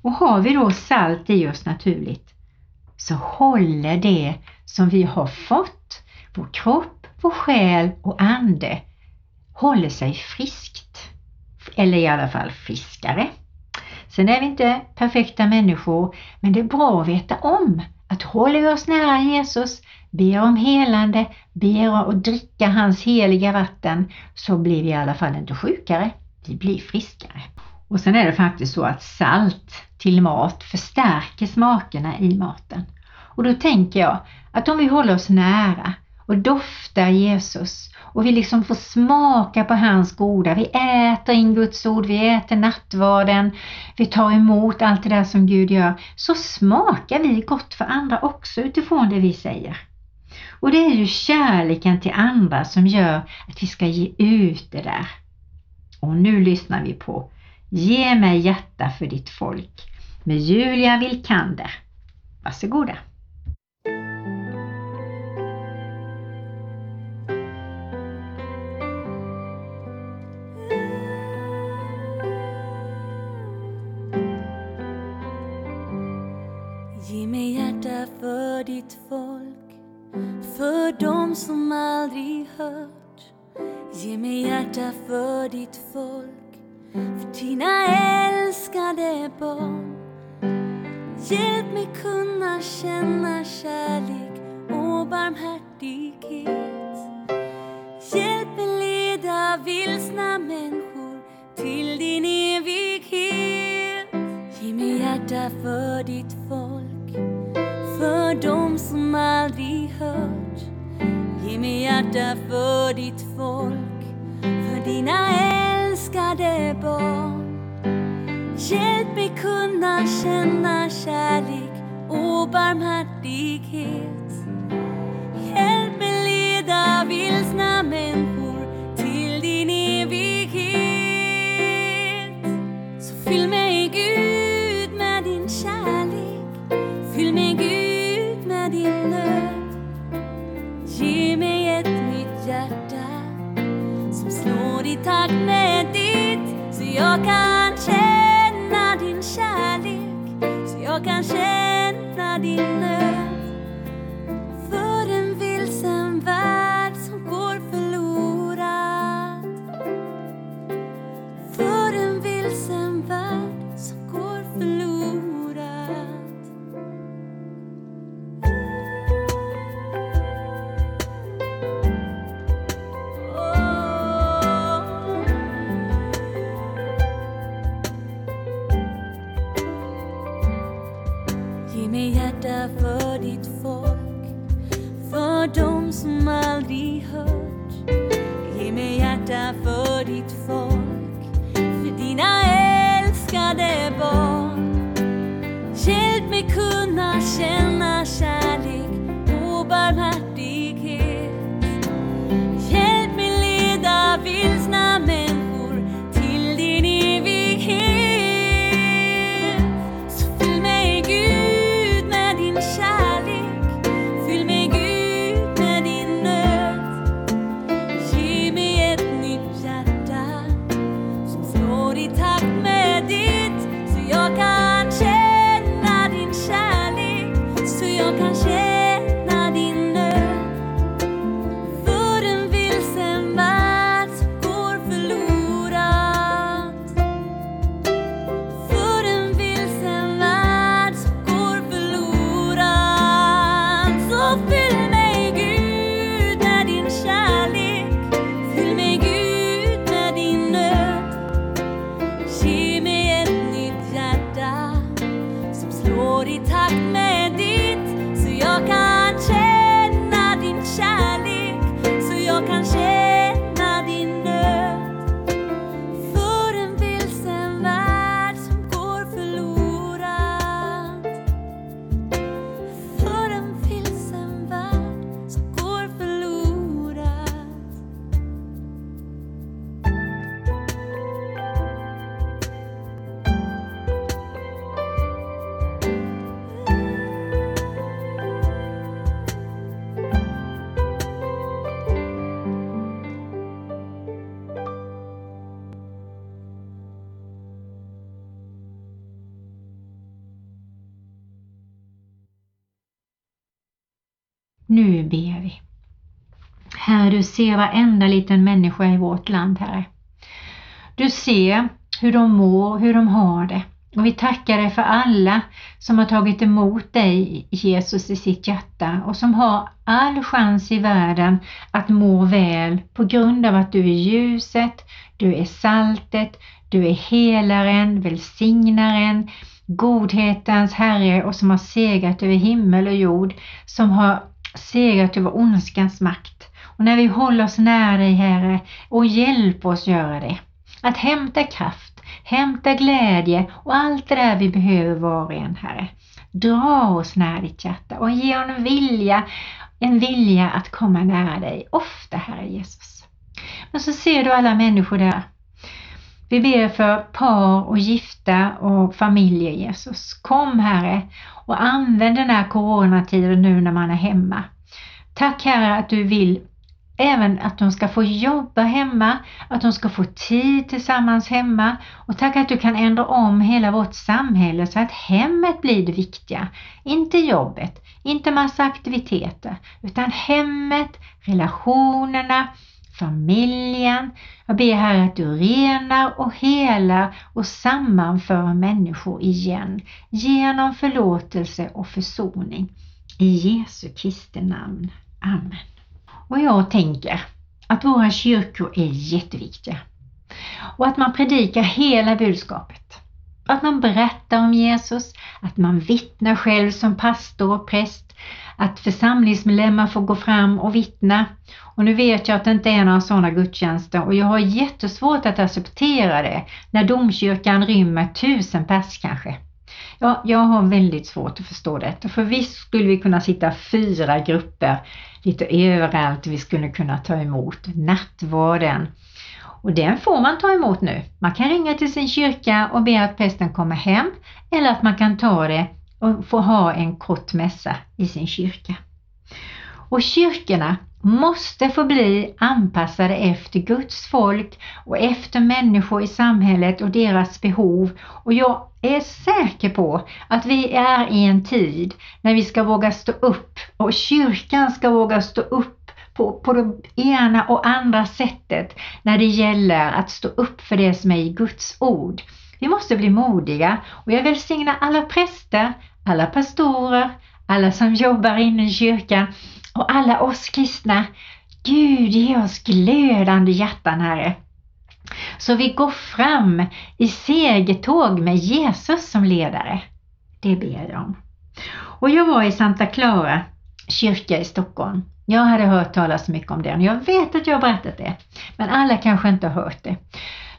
Och 0.03 0.13
har 0.13 0.41
vi 0.41 0.55
då 0.55 0.71
salt 0.71 1.31
i 1.31 1.49
oss 1.49 1.65
naturligt 1.65 2.27
så 2.97 3.15
håller 3.15 3.97
det 3.97 4.35
som 4.65 4.89
vi 4.89 5.03
har 5.03 5.27
fått, 5.27 6.03
vår 6.35 6.49
kropp, 6.53 7.07
vår 7.21 7.31
själ 7.31 7.91
och 8.03 8.23
ande, 8.23 8.83
håller 9.53 9.89
sig 9.89 10.15
friskt. 10.15 10.86
Eller 11.77 11.99
i 11.99 12.07
alla 12.07 12.29
fall 12.29 12.51
friskare. 12.51 13.29
Sen 14.09 14.29
är 14.29 14.41
vi 14.41 14.47
inte 14.47 14.81
perfekta 14.95 15.47
människor, 15.47 16.15
men 16.41 16.53
det 16.53 16.61
är 16.61 16.65
bra 16.65 17.03
att 17.03 17.09
veta 17.09 17.37
om 17.37 17.83
att 18.09 18.23
håller 18.23 18.61
vi 18.61 18.69
oss 18.69 18.89
nära 18.89 19.21
Jesus, 19.21 19.83
ber 20.11 20.43
om 20.43 20.57
helande, 20.57 21.27
ber 21.53 21.89
om 21.89 21.95
att 21.95 22.25
dricka 22.25 22.69
hans 22.69 23.03
heliga 23.03 23.53
vatten, 23.53 24.13
så 24.35 24.59
blir 24.59 24.83
vi 24.83 24.89
i 24.89 24.95
alla 24.95 25.15
fall 25.15 25.37
inte 25.37 25.55
sjukare, 25.55 26.11
vi 26.47 26.57
blir 26.57 26.79
friskare. 26.79 27.43
Och 27.89 28.01
sen 28.01 28.15
är 28.15 28.27
det 28.27 28.33
faktiskt 28.33 28.75
så 28.75 28.83
att 28.83 29.03
salt 29.03 29.73
till 29.99 30.23
mat 30.23 30.63
förstärker 30.63 31.47
smakerna 31.47 32.19
i 32.19 32.39
maten. 32.39 32.83
Och 33.09 33.45
då 33.45 33.55
tänker 33.55 34.01
jag 34.01 34.19
att 34.51 34.69
om 34.69 34.79
vi 34.79 34.87
håller 34.87 35.15
oss 35.15 35.29
nära 35.29 35.93
och 36.27 36.39
doftar 36.39 37.09
Jesus 37.09 37.91
och 38.17 38.27
vi 38.27 38.33
liksom 38.33 38.65
får 38.65 38.75
smaka 38.75 39.65
på 39.65 39.75
hans 39.75 40.17
goda. 40.17 40.55
Vi 40.55 40.65
äter 40.65 41.35
in 41.35 41.55
Guds 41.55 41.87
ord, 41.87 42.07
vi 42.07 42.29
äter 42.29 42.57
nattvarden, 42.57 43.51
vi 43.97 44.07
tar 44.07 44.33
emot 44.33 44.83
allt 44.83 45.03
det 45.03 45.09
där 45.09 45.25
som 45.25 45.47
Gud 45.47 45.71
gör. 45.71 45.95
Så 46.17 46.35
smakar 46.35 47.19
vi 47.19 47.41
gott 47.41 47.75
för 47.75 47.85
andra 47.85 48.19
också 48.19 48.61
utifrån 48.61 49.09
det 49.09 49.21
vi 49.21 49.33
säger. 49.33 49.77
Och 50.61 50.71
det 50.71 50.87
är 50.87 50.95
ju 50.95 51.07
kärleken 51.07 52.01
till 52.01 52.13
andra 52.15 52.65
som 52.65 52.87
gör 52.87 53.17
att 53.49 53.63
vi 53.63 53.67
ska 53.67 53.87
ge 53.87 54.13
ut 54.19 54.73
det 54.73 54.83
där. 54.83 55.07
Och 56.01 56.17
nu 56.17 56.41
lyssnar 56.41 56.85
vi 56.85 56.93
på 56.93 57.31
Ge 57.71 58.15
mig 58.15 58.39
hjärta 58.39 58.91
för 58.91 59.07
ditt 59.07 59.31
folk 59.31 59.83
med 60.25 60.39
Julia 60.39 60.99
Vilkander. 60.99 61.71
Varsågoda! 62.45 62.97
Ditt 78.67 78.99
folk, 79.09 79.81
för 80.57 81.01
dem 81.01 81.35
som 81.35 81.73
aldrig 81.73 82.47
hört. 82.57 83.23
Ge 83.95 84.19
mig 84.19 84.43
hjärta 84.43 84.93
för 85.07 85.49
ditt 85.49 85.81
folk, 85.93 86.59
för 86.93 87.41
dina 87.41 87.87
älskade 87.87 89.31
barn. 89.39 89.97
Hjälp 91.31 91.73
mig 91.73 91.89
kunna 92.03 92.61
känna 92.61 93.45
kärlek 93.45 94.41
och 94.69 95.07
barmhärtighet. 95.09 96.97
Hjälp 98.15 98.49
mig 98.57 98.81
leda 98.81 99.59
vilsna 99.65 100.39
människor 100.39 101.21
till 101.57 101.99
din 101.99 102.25
evighet. 102.25 104.09
Ge 104.61 104.73
mig 104.75 104.99
hjärta 104.99 105.51
för 105.63 106.03
ditt 106.03 106.33
folk, 106.49 106.66
för 108.37 108.49
dem 108.49 108.79
som 108.79 109.15
aldrig 109.15 109.91
hört. 109.99 110.61
Ge 111.45 111.59
mig 111.59 111.83
hjärta 111.83 112.37
för 112.49 112.95
ditt 112.95 113.25
folk, 113.37 114.03
för 114.43 114.85
dina 114.85 115.31
älskade 115.31 116.77
barn. 116.83 117.43
Hjälp 118.57 119.15
mig 119.15 119.33
kunna 119.43 120.07
känna 120.23 120.91
kärlek 120.91 121.83
och 122.09 122.51
barmhärtighet. 122.51 124.33
Hjälp 125.49 125.99
mig 125.99 126.25
leda 126.25 127.05
vilsna 127.09 127.83
människor 127.83 128.26
jag 146.97 147.25
kan 147.25 147.77
känna 147.77 148.97
din 148.97 149.23
kärlek, 149.23 150.71
så 150.71 150.79
jag 150.85 151.05
kan 151.05 151.23
känna 151.25 152.39
din 152.39 152.81
nöd. 152.81 153.06
Du 307.17 307.23
ser 307.23 307.57
varenda 307.57 308.07
liten 308.07 308.45
människa 308.45 308.85
i 308.85 308.97
vårt 308.97 309.29
land, 309.29 309.59
Herre. 309.59 309.85
Du 310.95 311.11
ser 311.11 311.69
hur 312.01 312.13
de 312.13 312.31
mår, 312.31 312.79
hur 312.79 312.95
de 312.95 313.09
har 313.09 313.47
det. 313.47 313.63
Och 313.97 314.07
vi 314.07 314.13
tackar 314.13 314.57
dig 314.57 314.71
för 314.71 314.83
alla 314.83 315.41
som 315.79 315.99
har 315.99 316.05
tagit 316.05 316.43
emot 316.43 316.93
dig, 316.93 317.47
Jesus, 317.51 318.11
i 318.11 318.17
sitt 318.17 318.49
hjärta 318.49 319.01
och 319.07 319.17
som 319.17 319.35
har 319.35 319.69
all 319.85 320.25
chans 320.25 320.73
i 320.73 320.79
världen 320.79 321.39
att 321.71 321.89
må 321.89 322.25
väl 322.25 322.81
på 322.95 323.05
grund 323.05 323.47
av 323.47 323.55
att 323.55 323.73
du 323.73 323.81
är 323.81 323.99
ljuset, 323.99 324.85
du 325.17 325.35
är 325.35 325.45
saltet, 325.45 326.41
du 326.69 326.87
är 326.87 326.95
helaren, 326.95 328.01
välsignaren, 328.01 329.31
godhetens 329.67 330.73
Herre 330.73 331.25
och 331.25 331.35
som 331.35 331.51
har 331.51 331.59
segrat 331.59 332.23
över 332.23 332.35
himmel 332.35 332.87
och 332.87 332.97
jord, 332.97 333.35
som 333.67 333.91
har 333.91 334.23
segrat 334.55 335.17
över 335.17 335.37
ondskans 335.37 336.01
makt. 336.01 336.36
Och 336.79 336.85
när 336.85 336.97
vi 336.97 337.07
håller 337.07 337.45
oss 337.45 337.59
nära 337.59 337.97
dig 337.97 338.15
Herre 338.15 338.61
och 338.89 339.07
hjälp 339.07 339.67
oss 339.67 339.87
göra 339.87 340.21
det, 340.21 340.39
att 340.83 340.97
hämta 340.97 341.45
kraft, 341.45 342.03
hämta 342.25 342.75
glädje 342.75 343.51
och 343.53 343.77
allt 343.77 344.09
det 344.09 344.15
där 344.15 344.37
vi 344.37 344.49
behöver 344.49 345.01
var 345.01 345.25
och 345.25 345.33
en 345.33 345.57
Herre. 345.57 345.89
Dra 346.31 346.89
oss 346.89 347.17
nära 347.17 347.41
ditt 347.41 347.65
hjärta 347.65 347.99
och 347.99 348.11
ge 348.11 348.37
honom 348.37 348.57
en 348.57 348.65
vilja, 348.65 349.23
en 349.79 349.99
vilja 349.99 350.51
att 350.51 350.71
komma 350.71 351.05
nära 351.05 351.41
dig 351.41 351.69
ofta 351.73 352.17
Herre 352.17 352.49
Jesus. 352.49 353.05
Men 353.73 353.81
så 353.81 353.93
ser 353.93 354.25
du 354.25 354.33
alla 354.33 354.55
människor 354.55 354.99
där. 354.99 355.23
Vi 356.29 356.41
ber 356.41 356.69
för 356.69 356.97
par 356.99 357.69
och 357.69 357.79
gifta 357.79 358.53
och 358.61 358.95
familjer 358.95 359.53
Jesus. 359.53 360.15
Kom 360.15 360.59
Herre 360.59 361.03
och 361.47 361.63
använd 361.63 362.17
den 362.17 362.31
här 362.31 362.49
coronatiden 362.49 363.43
nu 363.43 363.61
när 363.61 363.73
man 363.73 363.91
är 363.91 363.95
hemma. 363.95 364.45
Tack 365.15 365.45
Herre 365.45 365.77
att 365.77 365.89
du 365.89 366.05
vill 366.05 366.41
Även 366.97 367.39
att 367.39 367.59
de 367.59 367.73
ska 367.73 367.89
få 367.89 368.03
jobba 368.03 368.63
hemma, 368.63 369.19
att 369.49 369.61
de 369.61 369.73
ska 369.73 369.89
få 369.89 370.05
tid 370.05 370.69
tillsammans 370.69 371.29
hemma 371.29 371.77
och 371.95 372.19
tack 372.19 372.37
att 372.37 372.49
du 372.49 372.57
kan 372.57 372.77
ändra 372.77 373.07
om 373.07 373.41
hela 373.41 373.71
vårt 373.71 373.95
samhälle 373.95 374.67
så 374.67 374.79
att 374.81 374.91
hemmet 374.91 375.61
blir 375.61 375.87
det 375.87 375.93
viktiga. 375.93 376.49
Inte 376.85 377.19
jobbet, 377.19 377.85
inte 378.03 378.31
massa 378.31 378.65
aktiviteter, 378.65 379.57
utan 379.83 380.11
hemmet, 380.11 380.91
relationerna, 381.21 382.49
familjen. 382.99 384.11
Jag 384.47 384.57
ber 384.57 384.75
här 384.75 385.05
att 385.05 385.17
du 385.17 385.33
renar 385.33 386.21
och 386.21 386.35
helar 386.35 387.17
och 387.33 387.47
sammanför 387.47 388.55
människor 388.55 389.23
igen 389.23 389.81
genom 390.11 390.75
förlåtelse 390.75 391.71
och 391.75 391.89
försoning. 391.89 392.73
I 393.19 393.27
Jesu 393.29 393.89
Kristi 393.89 394.41
namn. 394.41 394.91
Amen. 395.21 395.76
Och 396.29 396.41
jag 396.41 396.71
tänker 396.71 397.21
att 397.67 397.85
våra 397.85 398.11
kyrkor 398.11 398.73
är 398.77 398.91
jätteviktiga. 398.93 399.79
Och 400.77 400.87
att 400.87 400.97
man 400.97 401.13
predikar 401.13 401.63
hela 401.63 402.17
budskapet. 402.17 403.01
Att 403.47 403.63
man 403.63 403.81
berättar 403.81 404.39
om 404.39 404.55
Jesus, 404.55 405.13
att 405.41 405.57
man 405.57 405.81
vittnar 405.81 406.37
själv 406.37 406.71
som 406.71 406.97
pastor 406.97 407.55
och 407.55 407.69
präst, 407.69 408.17
att 408.57 408.81
församlingsmedlemmar 408.81 409.87
får 409.87 410.01
gå 410.01 410.17
fram 410.17 410.59
och 410.59 410.75
vittna. 410.75 411.25
Och 411.77 411.85
nu 411.85 411.95
vet 411.95 412.29
jag 412.29 412.37
att 412.37 412.45
det 412.45 412.51
inte 412.51 412.71
är 412.71 412.85
några 412.85 413.01
sådana 413.01 413.31
gudstjänster 413.31 414.05
och 414.05 414.15
jag 414.15 414.27
har 414.27 414.39
jättesvårt 414.39 415.27
att 415.27 415.39
acceptera 415.39 416.23
det 416.23 416.45
när 416.71 416.85
domkyrkan 416.85 417.67
rymmer 417.67 418.07
tusen 418.07 418.65
pers 418.65 418.99
kanske. 418.99 419.37
Ja, 419.99 420.23
jag 420.25 420.39
har 420.39 420.63
väldigt 420.63 421.07
svårt 421.07 421.41
att 421.41 421.47
förstå 421.47 421.79
detta 421.79 422.09
för 422.09 422.23
visst 422.23 422.55
skulle 422.55 422.85
vi 422.85 422.99
kunna 422.99 423.21
sitta 423.21 423.53
fyra 423.53 424.19
grupper 424.19 424.77
lite 425.23 425.45
överallt 425.45 426.27
vi 426.27 426.39
skulle 426.39 426.69
kunna 426.69 426.99
ta 426.99 427.15
emot 427.15 427.67
nattvarden. 427.75 428.89
Och 429.63 429.73
den 429.73 429.99
får 429.99 430.21
man 430.21 430.39
ta 430.39 430.53
emot 430.53 430.81
nu. 430.81 431.03
Man 431.19 431.33
kan 431.33 431.49
ringa 431.49 431.75
till 431.75 431.93
sin 431.93 432.09
kyrka 432.09 432.71
och 432.73 432.83
be 432.83 433.05
att 433.05 433.17
prästen 433.17 433.53
kommer 433.53 433.77
hem 433.77 434.11
eller 434.51 434.71
att 434.71 434.83
man 434.83 434.95
kan 434.95 435.17
ta 435.17 435.49
det 435.49 435.67
och 435.99 436.27
få 436.27 436.41
ha 436.41 436.73
en 436.73 436.97
kort 436.97 437.33
mässa 437.33 437.77
i 437.97 438.07
sin 438.07 438.27
kyrka. 438.27 438.75
Och 439.89 440.03
kyrkorna 440.03 440.77
måste 441.07 441.69
få 441.69 441.85
bli 441.85 442.35
anpassade 442.39 443.17
efter 443.17 443.61
Guds 443.61 444.07
folk 444.07 444.59
och 444.85 444.99
efter 444.99 445.41
människor 445.41 446.03
i 446.03 446.07
samhället 446.07 446.81
och 446.81 446.91
deras 446.91 447.41
behov. 447.41 447.91
Och 448.25 448.33
jag 448.33 448.69
är 448.83 449.01
säker 449.01 449.71
på 449.71 450.09
att 450.29 450.47
vi 450.47 450.73
är 450.73 451.13
i 451.13 451.25
en 451.25 451.45
tid 451.45 451.95
när 452.21 452.35
vi 452.35 452.43
ska 452.43 452.63
våga 452.63 452.91
stå 452.91 453.13
upp 453.13 453.59
och 453.77 453.93
kyrkan 453.93 454.71
ska 454.71 454.91
våga 454.91 455.23
stå 455.23 455.41
upp 455.41 455.91
på, 456.15 456.33
på 456.33 456.53
det 456.53 457.03
ena 457.03 457.45
och 457.45 457.67
andra 457.67 458.07
sättet 458.07 458.79
när 459.03 459.19
det 459.19 459.25
gäller 459.25 459.93
att 459.93 460.11
stå 460.11 460.29
upp 460.29 460.61
för 460.61 460.77
det 460.77 460.95
som 460.95 461.11
är 461.13 461.19
i 461.19 461.31
Guds 461.31 461.77
ord. 461.81 462.23
Vi 462.59 462.69
måste 462.69 462.97
bli 462.97 463.11
modiga 463.11 463.77
och 463.89 464.13
jag 464.13 464.23
välsignar 464.23 464.77
alla 464.81 465.03
präster, 465.03 465.73
alla 466.05 466.27
pastorer, 466.27 467.11
alla 467.47 467.73
som 467.73 467.95
jobbar 467.95 468.37
inne 468.37 468.67
i 468.67 468.71
kyrkan 468.71 469.27
och 469.77 469.93
alla 469.93 470.21
oss 470.21 470.49
kristna. 470.49 471.05
Gud, 471.65 472.11
ge 472.11 472.37
oss 472.37 472.63
glödande 472.63 473.53
hjärtan, 473.53 474.01
Herre. 474.01 474.35
Så 475.39 475.55
vi 475.55 475.73
går 475.73 475.91
fram 475.91 476.65
i 476.99 477.09
segertåg 477.09 478.19
med 478.19 478.37
Jesus 478.37 479.11
som 479.11 479.25
ledare. 479.25 479.83
Det 480.41 480.57
ber 480.57 480.89
jag 480.91 481.03
om. 481.03 481.17
Och 482.01 482.11
jag 482.11 482.27
var 482.27 482.43
i 482.43 482.53
Santa 482.53 482.87
Clara 482.87 483.41
kyrka 483.89 484.39
i 484.39 484.45
Stockholm. 484.45 485.03
Jag 485.27 485.41
hade 485.41 485.65
hört 485.65 485.93
talas 485.93 486.29
mycket 486.29 486.51
om 486.51 486.63
den. 486.63 486.81
Jag 486.81 487.07
vet 487.07 487.35
att 487.35 487.47
jag 487.47 487.55
har 487.55 487.61
berättat 487.61 487.99
det, 487.99 488.15
men 488.57 488.71
alla 488.71 488.97
kanske 488.97 489.29
inte 489.29 489.49
har 489.49 489.63
hört 489.63 489.83
det. 489.83 489.97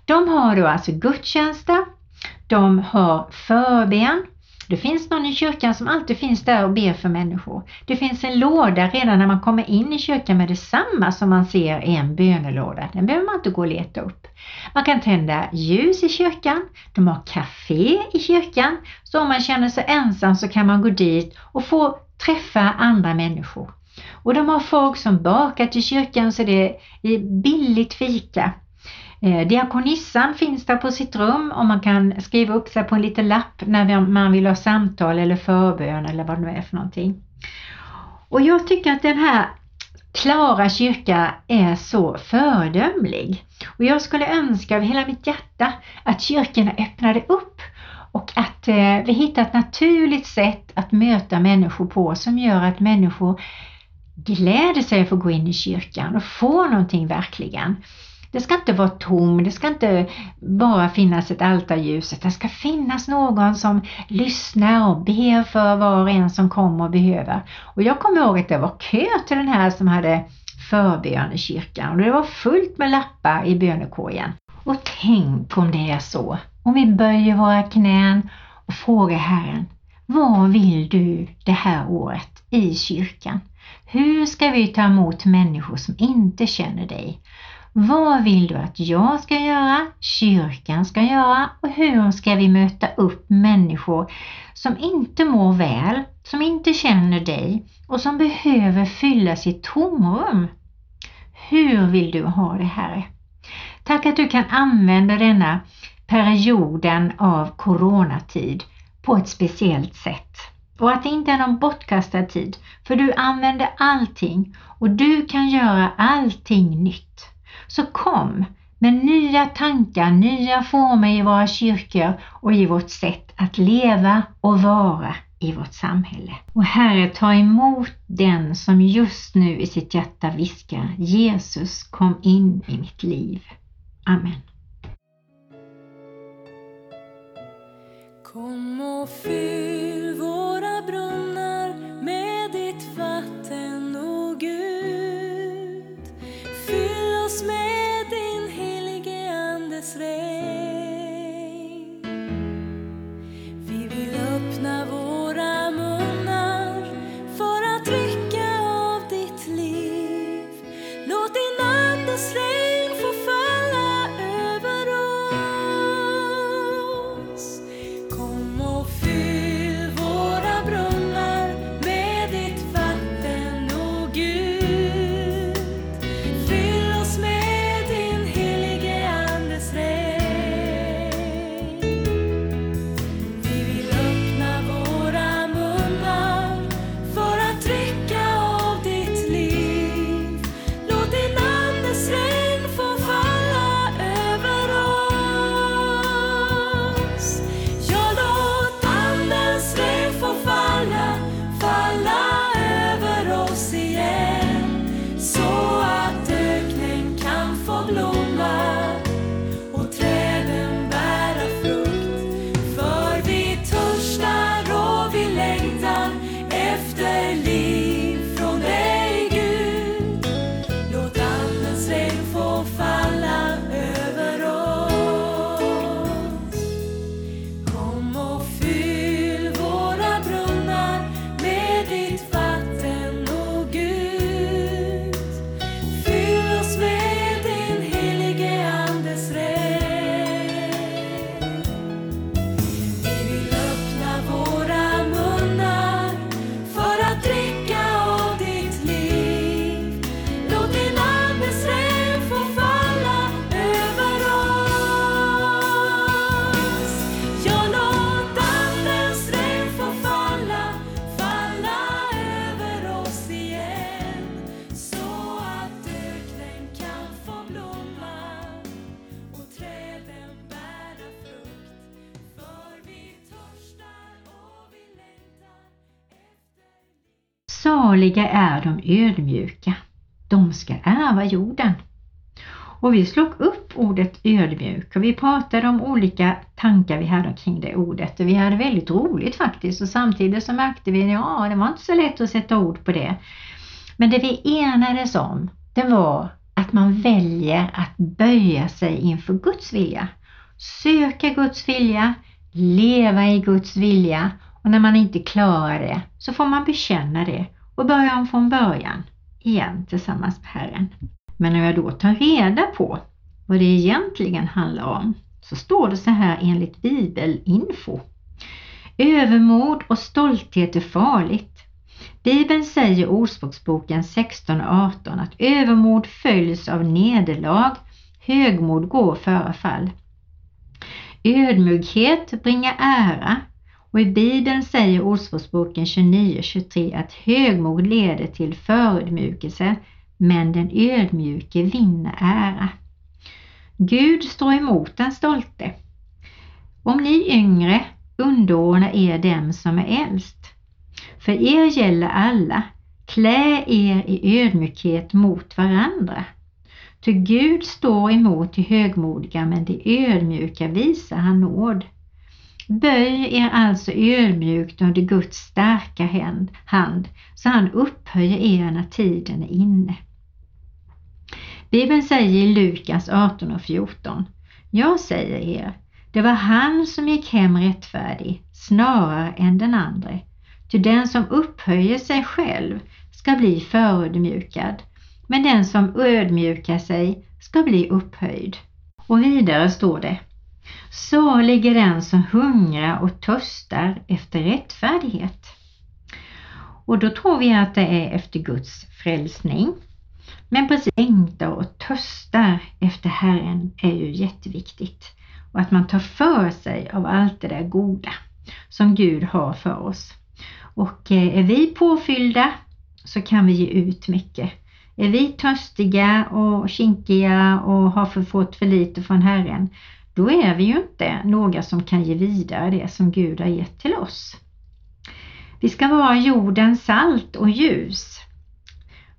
De 0.06 0.28
har 0.28 0.56
då 0.56 0.68
alltså 0.68 0.92
gudstjänster, 0.92 1.78
de 2.48 2.80
har 2.80 3.28
förbön 3.32 4.26
det 4.70 4.78
finns 4.78 5.10
någon 5.10 5.26
i 5.26 5.34
kyrkan 5.34 5.74
som 5.74 5.88
alltid 5.88 6.18
finns 6.18 6.46
där 6.46 6.64
och 6.64 6.74
ber 6.74 6.94
för 6.94 7.10
människor. 7.10 7.70
Det 7.86 7.96
finns 7.96 8.24
en 8.24 8.40
låda 8.40 8.88
redan 8.88 9.20
när 9.20 9.28
man 9.28 9.42
kommer 9.42 9.70
in 9.70 9.94
i 9.94 10.00
kyrkan 10.00 10.38
med 10.38 10.48
detsamma 10.48 11.12
som 11.12 11.30
man 11.30 11.46
ser 11.46 11.74
är 11.74 12.00
en 12.00 12.16
bönelåda. 12.16 12.90
Den 12.94 13.06
behöver 13.06 13.26
man 13.26 13.36
inte 13.36 13.50
gå 13.50 13.62
och 13.62 13.68
leta 13.68 14.02
upp. 14.02 14.28
Man 14.74 14.84
kan 14.84 15.02
tända 15.02 15.50
ljus 15.54 16.04
i 16.04 16.10
kyrkan. 16.10 16.62
De 16.94 17.08
har 17.08 17.22
café 17.26 17.98
i 18.14 18.20
kyrkan. 18.20 18.78
Så 19.04 19.22
om 19.22 19.28
man 19.28 19.42
känner 19.42 19.70
sig 19.70 19.86
ensam 19.88 20.36
så 20.36 20.48
kan 20.48 20.68
man 20.68 20.82
gå 20.82 20.90
dit 20.90 21.38
och 21.52 21.66
få 21.66 21.98
träffa 22.26 22.62
andra 22.62 23.14
människor. 23.14 23.74
Och 24.24 24.34
de 24.34 24.50
har 24.50 24.60
folk 24.60 24.98
som 24.98 25.24
bakar 25.24 25.68
till 25.68 25.84
kyrkan 25.84 26.32
så 26.32 26.44
det 26.44 26.76
är 27.02 27.42
billigt 27.42 27.94
fika. 27.94 28.54
Eh, 29.22 29.48
diakonissan 29.48 30.34
finns 30.34 30.66
där 30.66 30.78
på 30.78 30.92
sitt 30.92 31.16
rum 31.16 31.52
och 31.56 31.66
man 31.66 31.80
kan 31.80 32.22
skriva 32.22 32.54
upp 32.54 32.68
sig 32.68 32.84
på 32.84 32.96
en 32.96 33.02
liten 33.02 33.28
lapp 33.28 33.62
när 33.66 34.00
man 34.00 34.32
vill 34.32 34.48
ha 34.48 34.56
samtal 34.56 35.20
eller 35.20 35.36
förbön 35.36 36.06
eller 36.06 36.24
vad 36.24 36.38
det 36.38 36.42
nu 36.42 36.50
är 36.50 36.62
för 36.62 36.76
någonting. 36.76 37.24
Och 38.30 38.42
jag 38.42 38.68
tycker 38.68 38.92
att 38.92 39.02
den 39.02 39.18
här 39.18 39.50
Klara 40.22 40.70
kyrka 40.70 41.34
är 41.48 41.76
så 41.76 42.18
föredömlig. 42.18 43.46
Och 43.78 43.84
jag 43.86 44.02
skulle 44.02 44.38
önska 44.38 44.76
av 44.76 44.82
hela 44.82 45.08
mitt 45.08 45.28
hjärta 45.28 45.74
att 46.04 46.22
kyrkorna 46.22 46.72
öppnade 46.72 47.24
upp 47.28 47.62
och 48.12 48.32
att 48.36 48.68
eh, 48.68 49.06
vi 49.06 49.14
hittar 49.14 49.42
ett 49.42 49.54
naturligt 49.54 50.26
sätt 50.26 50.72
att 50.74 50.92
möta 50.92 51.40
människor 51.40 51.86
på 51.86 52.16
som 52.16 52.40
gör 52.40 52.64
att 52.64 52.80
människor 52.80 53.42
gläder 54.16 54.82
sig 54.82 55.02
att 55.02 55.10
få 55.10 55.16
gå 55.16 55.32
in 55.32 55.48
i 55.48 55.54
kyrkan 55.54 56.16
och 56.16 56.24
få 56.24 56.68
någonting 56.68 57.08
verkligen. 57.08 57.76
Det 58.32 58.40
ska 58.40 58.56
inte 58.56 58.74
vara 58.74 58.90
tom, 58.90 59.44
det 59.44 59.52
ska 59.52 59.68
inte 59.68 60.06
bara 60.40 60.90
finnas 60.90 61.32
ett 61.32 61.42
altarljus, 61.42 62.14
utan 62.14 62.30
det 62.30 62.36
ska 62.36 62.48
finnas 62.48 63.08
någon 63.08 63.56
som 63.56 63.82
lyssnar 64.08 64.90
och 64.90 65.04
ber 65.04 65.44
för 65.44 65.76
var 65.76 66.02
och 66.02 66.10
en 66.10 66.30
som 66.30 66.50
kommer 66.50 66.84
och 66.84 66.92
behöver. 66.92 67.42
Och 67.64 67.84
jag 67.84 68.00
kommer 68.00 68.22
ihåg 68.22 68.40
att 68.40 68.50
det 68.50 68.58
var 68.58 68.76
kö 68.80 69.06
till 69.28 69.38
den 69.38 69.48
här 69.48 69.70
som 69.70 69.88
hade 69.88 70.24
förbön 70.70 71.32
i 71.32 71.38
kyrkan 71.38 71.92
och 71.92 71.98
det 71.98 72.12
var 72.12 72.24
fullt 72.24 72.78
med 72.78 72.92
lappar 72.92 73.46
i 73.46 73.56
bönekorgen. 73.56 74.32
Och 74.64 74.76
tänk 75.02 75.58
om 75.58 75.72
det 75.72 75.92
är 75.92 76.00
så, 76.00 76.38
om 76.64 76.74
vi 76.74 76.86
böjer 76.86 77.36
våra 77.36 77.64
knän 77.64 78.30
och 78.66 78.74
frågar 78.74 79.18
Herren, 79.18 79.66
vad 80.06 80.50
vill 80.50 80.90
du 80.90 81.28
det 81.46 81.52
här 81.52 81.90
året 81.90 82.44
i 82.50 82.76
kyrkan? 82.76 83.40
Hur 83.86 84.26
ska 84.26 84.50
vi 84.50 84.68
ta 84.68 84.82
emot 84.82 85.26
människor 85.26 85.78
som 85.78 85.96
inte 85.98 86.48
känner 86.48 86.88
dig? 86.88 87.20
Vad 87.80 88.24
vill 88.24 88.48
du 88.48 88.56
att 88.56 88.80
jag 88.80 89.20
ska 89.20 89.40
göra, 89.40 89.88
kyrkan 90.00 90.86
ska 90.86 91.02
göra 91.02 91.50
och 91.62 91.70
hur 91.70 92.12
ska 92.12 92.36
vi 92.36 92.48
möta 92.48 92.88
upp 92.88 93.26
människor 93.30 94.12
som 94.54 94.78
inte 94.78 95.26
mår 95.26 95.54
väl, 95.54 96.04
som 96.24 96.42
inte 96.42 96.74
känner 96.74 97.20
dig 97.20 97.66
och 97.88 98.02
som 98.02 98.18
behöver 98.18 98.86
fylla 98.86 99.36
sitt 99.36 99.64
tomrum? 99.64 100.48
Hur 101.50 101.88
vill 101.88 102.12
du 102.12 102.24
ha 102.24 102.54
det 102.54 102.64
här? 102.64 103.10
Tack 103.84 104.06
att 104.06 104.16
du 104.16 104.28
kan 104.28 104.44
använda 104.50 105.18
denna 105.18 105.60
perioden 106.08 107.12
av 107.18 107.56
coronatid 107.56 108.64
på 109.02 109.18
ett 109.18 109.28
speciellt 109.28 109.96
sätt. 109.96 110.38
och 110.80 110.92
att 110.92 111.04
det 111.04 111.10
inte 111.10 111.32
är 111.32 111.38
någon 111.38 111.60
bortkastad 111.60 112.24
tid, 112.24 112.58
för 112.88 112.96
du 112.96 113.14
använder 113.14 113.70
allting 113.78 114.56
och 114.80 114.90
du 114.90 115.26
kan 115.26 115.50
göra 115.50 115.92
allting 115.98 116.84
nytt. 116.84 117.37
Så 117.68 117.86
kom 117.86 118.46
med 118.80 118.94
nya 118.94 119.46
tankar, 119.46 120.12
nya 120.12 120.64
former 120.64 121.20
i 121.20 121.22
våra 121.22 121.48
kyrkor 121.48 122.14
och 122.42 122.54
i 122.54 122.66
vårt 122.66 122.90
sätt 122.90 123.34
att 123.36 123.58
leva 123.58 124.24
och 124.42 124.62
vara 124.62 125.16
i 125.40 125.52
vårt 125.52 125.74
samhälle. 125.74 126.36
Och 126.54 126.64
Herre, 126.64 127.10
ta 127.10 127.34
emot 127.34 127.92
den 128.08 128.56
som 128.56 128.82
just 128.82 129.36
nu 129.36 129.60
i 129.60 129.68
sitt 129.68 129.94
hjärta 129.94 130.30
viskar 130.30 130.96
Jesus 130.98 131.84
kom 131.84 132.20
in 132.22 132.62
i 132.68 132.78
mitt 132.78 133.04
liv. 133.04 133.42
Amen. 134.06 134.42
Kom 138.34 138.82
och 138.82 139.10
fyll 139.10 140.16
våra 140.20 140.82
brunnar 140.82 141.27
Saliga 277.98 278.30
är 278.30 278.62
de 278.62 279.04
ödmjuka, 279.04 279.74
de 280.28 280.54
ska 280.54 280.74
ärva 280.84 281.26
jorden. 281.26 281.72
Och 282.80 282.94
vi 282.94 283.06
slog 283.06 283.32
upp 283.38 283.72
ordet 283.76 284.20
ödmjuk 284.24 284.96
och 284.96 285.04
vi 285.04 285.14
pratade 285.14 285.68
om 285.68 285.82
olika 285.82 286.36
tankar 286.56 286.98
vi 286.98 287.06
hade 287.06 287.34
kring 287.34 287.60
det 287.60 287.76
ordet 287.76 288.20
och 288.20 288.28
vi 288.28 288.34
hade 288.34 288.56
väldigt 288.56 288.90
roligt 288.90 289.36
faktiskt 289.36 289.82
och 289.82 289.90
samtidigt 289.90 290.44
så 290.44 290.54
märkte 290.54 290.92
vi 290.92 291.04
att 291.04 291.12
ja, 291.12 291.48
det 291.50 291.56
var 291.56 291.68
inte 291.68 291.82
så 291.82 291.96
lätt 291.96 292.22
att 292.22 292.30
sätta 292.30 292.58
ord 292.58 292.86
på 292.86 292.92
det. 292.92 293.16
Men 293.98 294.10
det 294.10 294.20
vi 294.20 294.60
enades 294.60 295.16
om, 295.16 295.50
det 295.74 295.84
var 295.84 296.28
att 296.54 296.74
man 296.74 297.02
väljer 297.02 297.70
att 297.74 297.98
böja 297.98 298.68
sig 298.68 298.98
inför 298.98 299.34
Guds 299.34 299.74
vilja. 299.74 300.08
Söka 300.84 301.30
Guds 301.30 301.70
vilja, 301.70 302.14
leva 302.52 303.28
i 303.28 303.40
Guds 303.40 303.78
vilja 303.78 304.32
och 304.64 304.72
när 304.72 304.80
man 304.80 304.96
inte 304.96 305.20
klarar 305.20 305.80
det 305.80 306.02
så 306.18 306.34
får 306.34 306.46
man 306.46 306.64
bekänna 306.64 307.26
det 307.26 307.46
och 307.78 307.86
börja 307.86 308.20
om 308.20 308.28
från 308.28 308.50
början 308.50 309.04
igen 309.40 309.86
tillsammans 309.90 310.40
med 310.42 310.48
Herren. 310.52 310.88
Men 311.38 311.54
när 311.54 311.66
jag 311.66 311.76
då 311.76 311.92
tar 311.92 312.16
reda 312.16 312.62
på 312.62 313.00
vad 313.46 313.60
det 313.60 313.66
egentligen 313.66 314.48
handlar 314.48 314.84
om 314.84 315.14
så 315.42 315.56
står 315.56 315.90
det 315.90 315.98
så 315.98 316.10
här 316.10 316.40
enligt 316.42 316.82
Bibelinfo. 316.82 318.00
Övermod 318.98 319.84
och 319.88 320.00
stolthet 320.00 320.76
är 320.76 320.80
farligt. 320.80 321.64
Bibeln 322.24 322.64
säger 322.64 323.04
i 323.04 323.08
Ordspråksboken 323.08 324.04
16 324.04 324.62
och 324.62 324.76
18 324.76 325.20
att 325.20 325.36
övermod 325.40 326.06
följs 326.06 326.68
av 326.68 326.84
nederlag, 326.84 327.76
högmod 328.20 328.90
går 328.90 329.16
före 329.16 329.54
fall. 329.54 329.90
Ödmjukhet 331.24 332.44
bringar 332.44 332.76
ära 332.80 333.42
och 333.98 334.02
i 334.02 334.06
Bibeln 334.06 334.64
säger 334.64 335.02
Ordspråksboken 335.02 335.86
29-23 335.86 337.00
att 337.00 337.14
högmod 337.14 337.88
leder 337.88 338.28
till 338.28 338.56
förödmjukelse 338.56 339.76
men 340.18 340.52
den 340.52 340.70
ödmjuke 340.74 341.64
vinner 341.64 342.16
ära. 342.20 342.70
Gud 343.78 344.24
står 344.24 344.54
emot 344.54 344.98
den 344.98 345.12
stolte. 345.12 345.72
Om 346.84 346.98
ni 346.98 347.32
yngre 347.32 347.86
underordnar 348.18 348.96
er 348.96 349.18
dem 349.18 349.54
som 349.54 349.80
är 349.80 350.08
äldst. 350.08 350.46
För 351.20 351.32
er 351.32 351.78
gäller 351.78 352.08
alla, 352.08 352.64
klä 353.06 353.64
er 353.68 354.04
i 354.08 354.42
ödmjukhet 354.42 355.14
mot 355.14 355.58
varandra. 355.58 356.24
Ty 357.02 357.14
Gud 357.14 357.64
står 357.64 358.12
emot 358.12 358.54
de 358.54 358.62
högmodiga 358.62 359.46
men 359.46 359.66
de 359.66 359.82
ödmjuka 359.86 360.68
visar 360.68 361.18
han 361.18 361.42
nåd. 361.42 361.86
Böj 362.70 363.36
er 363.36 363.50
alltså 363.50 363.92
ödmjukt 363.92 364.82
under 364.82 365.02
Guds 365.02 365.38
starka 365.38 366.32
hand 366.66 367.08
så 367.36 367.50
han 367.50 367.72
upphöjer 367.72 368.38
er 368.38 368.72
när 368.72 368.84
tiden 368.84 369.44
är 369.44 369.52
inne. 369.52 369.96
Bibeln 371.70 372.04
säger 372.04 372.44
i 372.44 372.54
Lukas 372.54 373.10
18 373.10 373.52
och 373.52 373.62
14 373.62 374.26
Jag 374.72 375.00
säger 375.00 375.40
er, 375.40 375.74
det 376.12 376.22
var 376.22 376.34
han 376.34 376.86
som 376.86 377.08
gick 377.08 377.34
hem 377.34 377.58
rättfärdig 377.58 378.42
snarare 378.54 379.34
än 379.38 379.58
den 379.58 379.74
andre. 379.74 380.20
Ty 380.72 380.78
den 380.78 381.08
som 381.08 381.26
upphöjer 381.30 381.98
sig 381.98 382.24
själv 382.24 382.80
ska 383.12 383.36
bli 383.36 383.60
förödmjukad, 383.60 384.84
men 385.28 385.44
den 385.44 385.66
som 385.66 386.00
ödmjukar 386.00 386.78
sig 386.78 387.26
ska 387.40 387.64
bli 387.64 387.90
upphöjd. 387.90 388.58
Och 389.08 389.24
vidare 389.24 389.70
står 389.70 390.00
det 390.00 390.20
Salig 390.92 391.66
är 391.66 391.74
den 391.74 392.02
som 392.02 392.24
hungrar 392.32 393.00
och 393.00 393.22
törstar 393.22 394.02
efter 394.08 394.44
rättfärdighet. 394.44 395.46
Och 396.86 397.00
då 397.00 397.10
tror 397.10 397.38
vi 397.38 397.54
att 397.54 397.76
det 397.76 397.82
är 397.82 398.16
efter 398.16 398.40
Guds 398.40 398.86
frälsning. 399.04 399.74
Men 400.50 400.68
precis 400.68 400.94
längtar 400.98 401.48
och 401.48 401.78
törstar 401.78 402.60
efter 402.80 403.10
Herren 403.10 403.72
är 403.78 403.92
ju 403.92 404.12
jätteviktigt. 404.12 405.06
Och 405.52 405.60
att 405.60 405.72
man 405.72 405.88
tar 405.88 406.00
för 406.00 406.50
sig 406.50 406.90
av 406.94 407.06
allt 407.06 407.42
det 407.42 407.48
där 407.48 407.64
goda 407.64 408.14
som 408.70 408.96
Gud 408.96 409.24
har 409.24 409.54
för 409.54 409.78
oss. 409.78 410.14
Och 410.76 411.12
eh, 411.12 411.38
är 411.38 411.44
vi 411.44 411.68
påfyllda 411.68 412.54
så 412.96 413.22
kan 413.22 413.46
vi 413.46 413.54
ge 413.54 413.68
ut 413.68 414.08
mycket. 414.08 414.52
Är 414.96 415.10
vi 415.10 415.28
törstiga 415.28 416.26
och 416.32 416.70
kinkiga 416.70 417.60
och 417.60 417.92
har 417.92 418.24
fått 418.24 418.56
för 418.56 418.66
lite 418.66 419.04
från 419.04 419.22
Herren, 419.22 419.70
då 420.18 420.32
är 420.32 420.56
vi 420.56 420.64
ju 420.64 420.78
inte 420.78 421.22
några 421.24 421.62
som 421.62 421.84
kan 421.84 422.04
ge 422.04 422.16
vidare 422.16 422.70
det 422.70 422.92
som 422.92 423.12
Gud 423.12 423.40
har 423.40 423.48
gett 423.48 423.80
till 423.80 423.94
oss. 423.94 424.36
Vi 425.60 425.70
ska 425.70 425.88
vara 425.88 426.18
jordens 426.18 426.84
salt 426.84 427.36
och 427.36 427.50
ljus. 427.50 428.20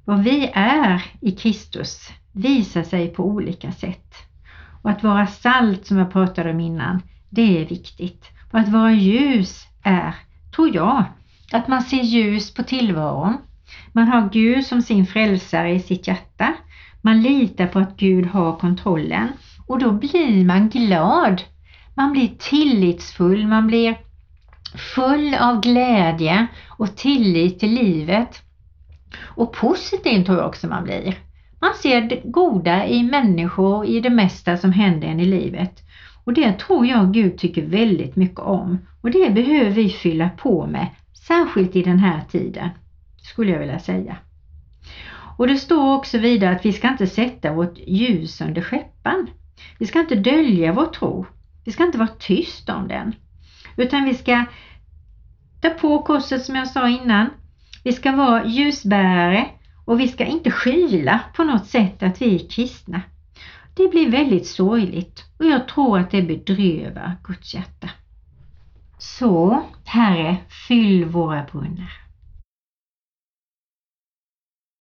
Vad 0.05 0.23
vi 0.23 0.51
är 0.55 1.03
i 1.21 1.33
Kristus 1.33 2.09
visar 2.33 2.83
sig 2.83 3.09
på 3.09 3.25
olika 3.25 3.73
sätt. 3.73 4.15
Och 4.83 4.91
att 4.91 5.03
vara 5.03 5.27
salt 5.27 5.87
som 5.87 5.99
jag 5.99 6.13
pratade 6.13 6.51
om 6.51 6.61
innan, 6.61 7.03
det 7.31 7.63
är 7.63 7.67
viktigt. 7.67 8.25
Och 8.53 8.59
att 8.59 8.69
vara 8.69 8.93
ljus 8.93 9.67
är, 9.83 10.15
tror 10.55 10.75
jag, 10.75 11.05
att 11.53 11.69
man 11.69 11.83
ser 11.83 12.03
ljus 12.03 12.55
på 12.55 12.63
tillvaron. 12.63 13.37
Man 13.93 14.09
har 14.09 14.29
Gud 14.33 14.67
som 14.67 14.83
sin 14.83 15.07
frälsare 15.07 15.75
i 15.75 15.81
sitt 15.81 16.09
hjärta. 16.09 16.55
Man 17.03 17.23
litar 17.23 17.67
på 17.67 17.79
att 17.79 17.97
Gud 17.97 18.27
har 18.27 18.57
kontrollen 18.57 19.29
och 19.69 19.79
då 19.79 19.93
blir 19.93 20.45
man 20.45 20.69
glad. 20.69 21.43
Man 21.95 22.13
blir 22.13 22.29
tillitsfull, 22.39 23.47
man 23.47 23.67
blir 23.67 23.97
full 24.95 25.35
av 25.35 25.61
glädje 25.61 26.47
och 26.69 26.97
tillit 26.97 27.61
till 27.61 27.75
livet. 27.75 28.43
Och 29.23 29.53
positiv 29.53 30.25
tror 30.25 30.39
jag 30.39 30.47
också 30.47 30.67
man 30.69 30.85
blir. 30.85 31.19
Man 31.61 31.75
ser 31.75 32.01
det 32.01 32.21
goda 32.25 32.87
i 32.87 33.03
människor, 33.03 33.77
och 33.77 33.87
i 33.87 34.01
det 34.01 34.11
mesta 34.11 34.57
som 34.57 34.73
händer 34.73 35.09
en 35.09 35.21
i 35.21 35.25
livet. 35.25 35.83
Och 36.25 36.33
det 36.33 36.53
tror 36.53 36.87
jag 36.87 37.13
Gud 37.13 37.39
tycker 37.39 37.67
väldigt 37.67 38.17
mycket 38.17 38.41
om. 38.41 38.79
Och 39.01 39.11
det 39.11 39.35
behöver 39.35 39.71
vi 39.71 39.89
fylla 39.89 40.29
på 40.29 40.67
med, 40.67 40.87
särskilt 41.27 41.77
i 41.77 41.83
den 41.83 41.99
här 41.99 42.21
tiden, 42.31 42.69
skulle 43.17 43.53
jag 43.53 43.59
vilja 43.59 43.79
säga. 43.79 44.17
Och 45.37 45.49
det 45.49 45.57
står 45.57 45.95
också 45.95 46.19
vidare 46.19 46.57
att 46.57 46.67
vi 46.67 46.73
ska 46.73 46.89
inte 46.89 47.07
sätta 47.07 47.53
vårt 47.53 47.79
ljus 47.79 48.41
under 48.41 48.63
skäppan. 48.63 49.27
Vi 49.79 49.87
ska 49.87 50.01
inte 50.01 50.15
dölja 50.15 50.73
vår 50.73 50.87
tro. 50.87 51.27
Vi 51.65 51.73
ska 51.73 51.85
inte 51.85 51.99
vara 51.99 52.09
tysta 52.09 52.77
om 52.77 52.89
den. 52.89 53.15
Utan 53.77 54.05
vi 54.05 54.15
ska 54.15 54.45
ta 55.61 55.71
på 55.71 56.03
korset 56.03 56.43
som 56.43 56.55
jag 56.55 56.69
sa 56.69 56.89
innan. 56.89 57.31
Vi 57.85 57.93
ska 57.93 58.13
vara 58.13 58.47
ljusbärare 58.47 59.47
och 59.85 60.01
vi 60.01 60.09
ska 60.09 60.25
inte 60.25 60.51
skyla 60.51 61.21
på 61.37 61.45
något 61.45 61.67
sätt 61.67 62.03
att 62.03 62.23
vi 62.23 62.35
är 62.35 62.51
kristna. 62.51 63.01
Det 63.75 63.89
blir 63.89 64.11
väldigt 64.11 64.47
sorgligt 64.47 65.25
och 65.39 65.47
jag 65.47 65.69
tror 65.69 65.99
att 65.99 66.11
det 66.11 66.23
bedrövar 66.23 67.17
Guds 67.25 67.55
hjärta. 67.55 67.91
Så, 68.99 69.63
Herre, 69.85 70.37
fyll 70.69 71.05
våra 71.05 71.43
brunnar. 71.43 72.08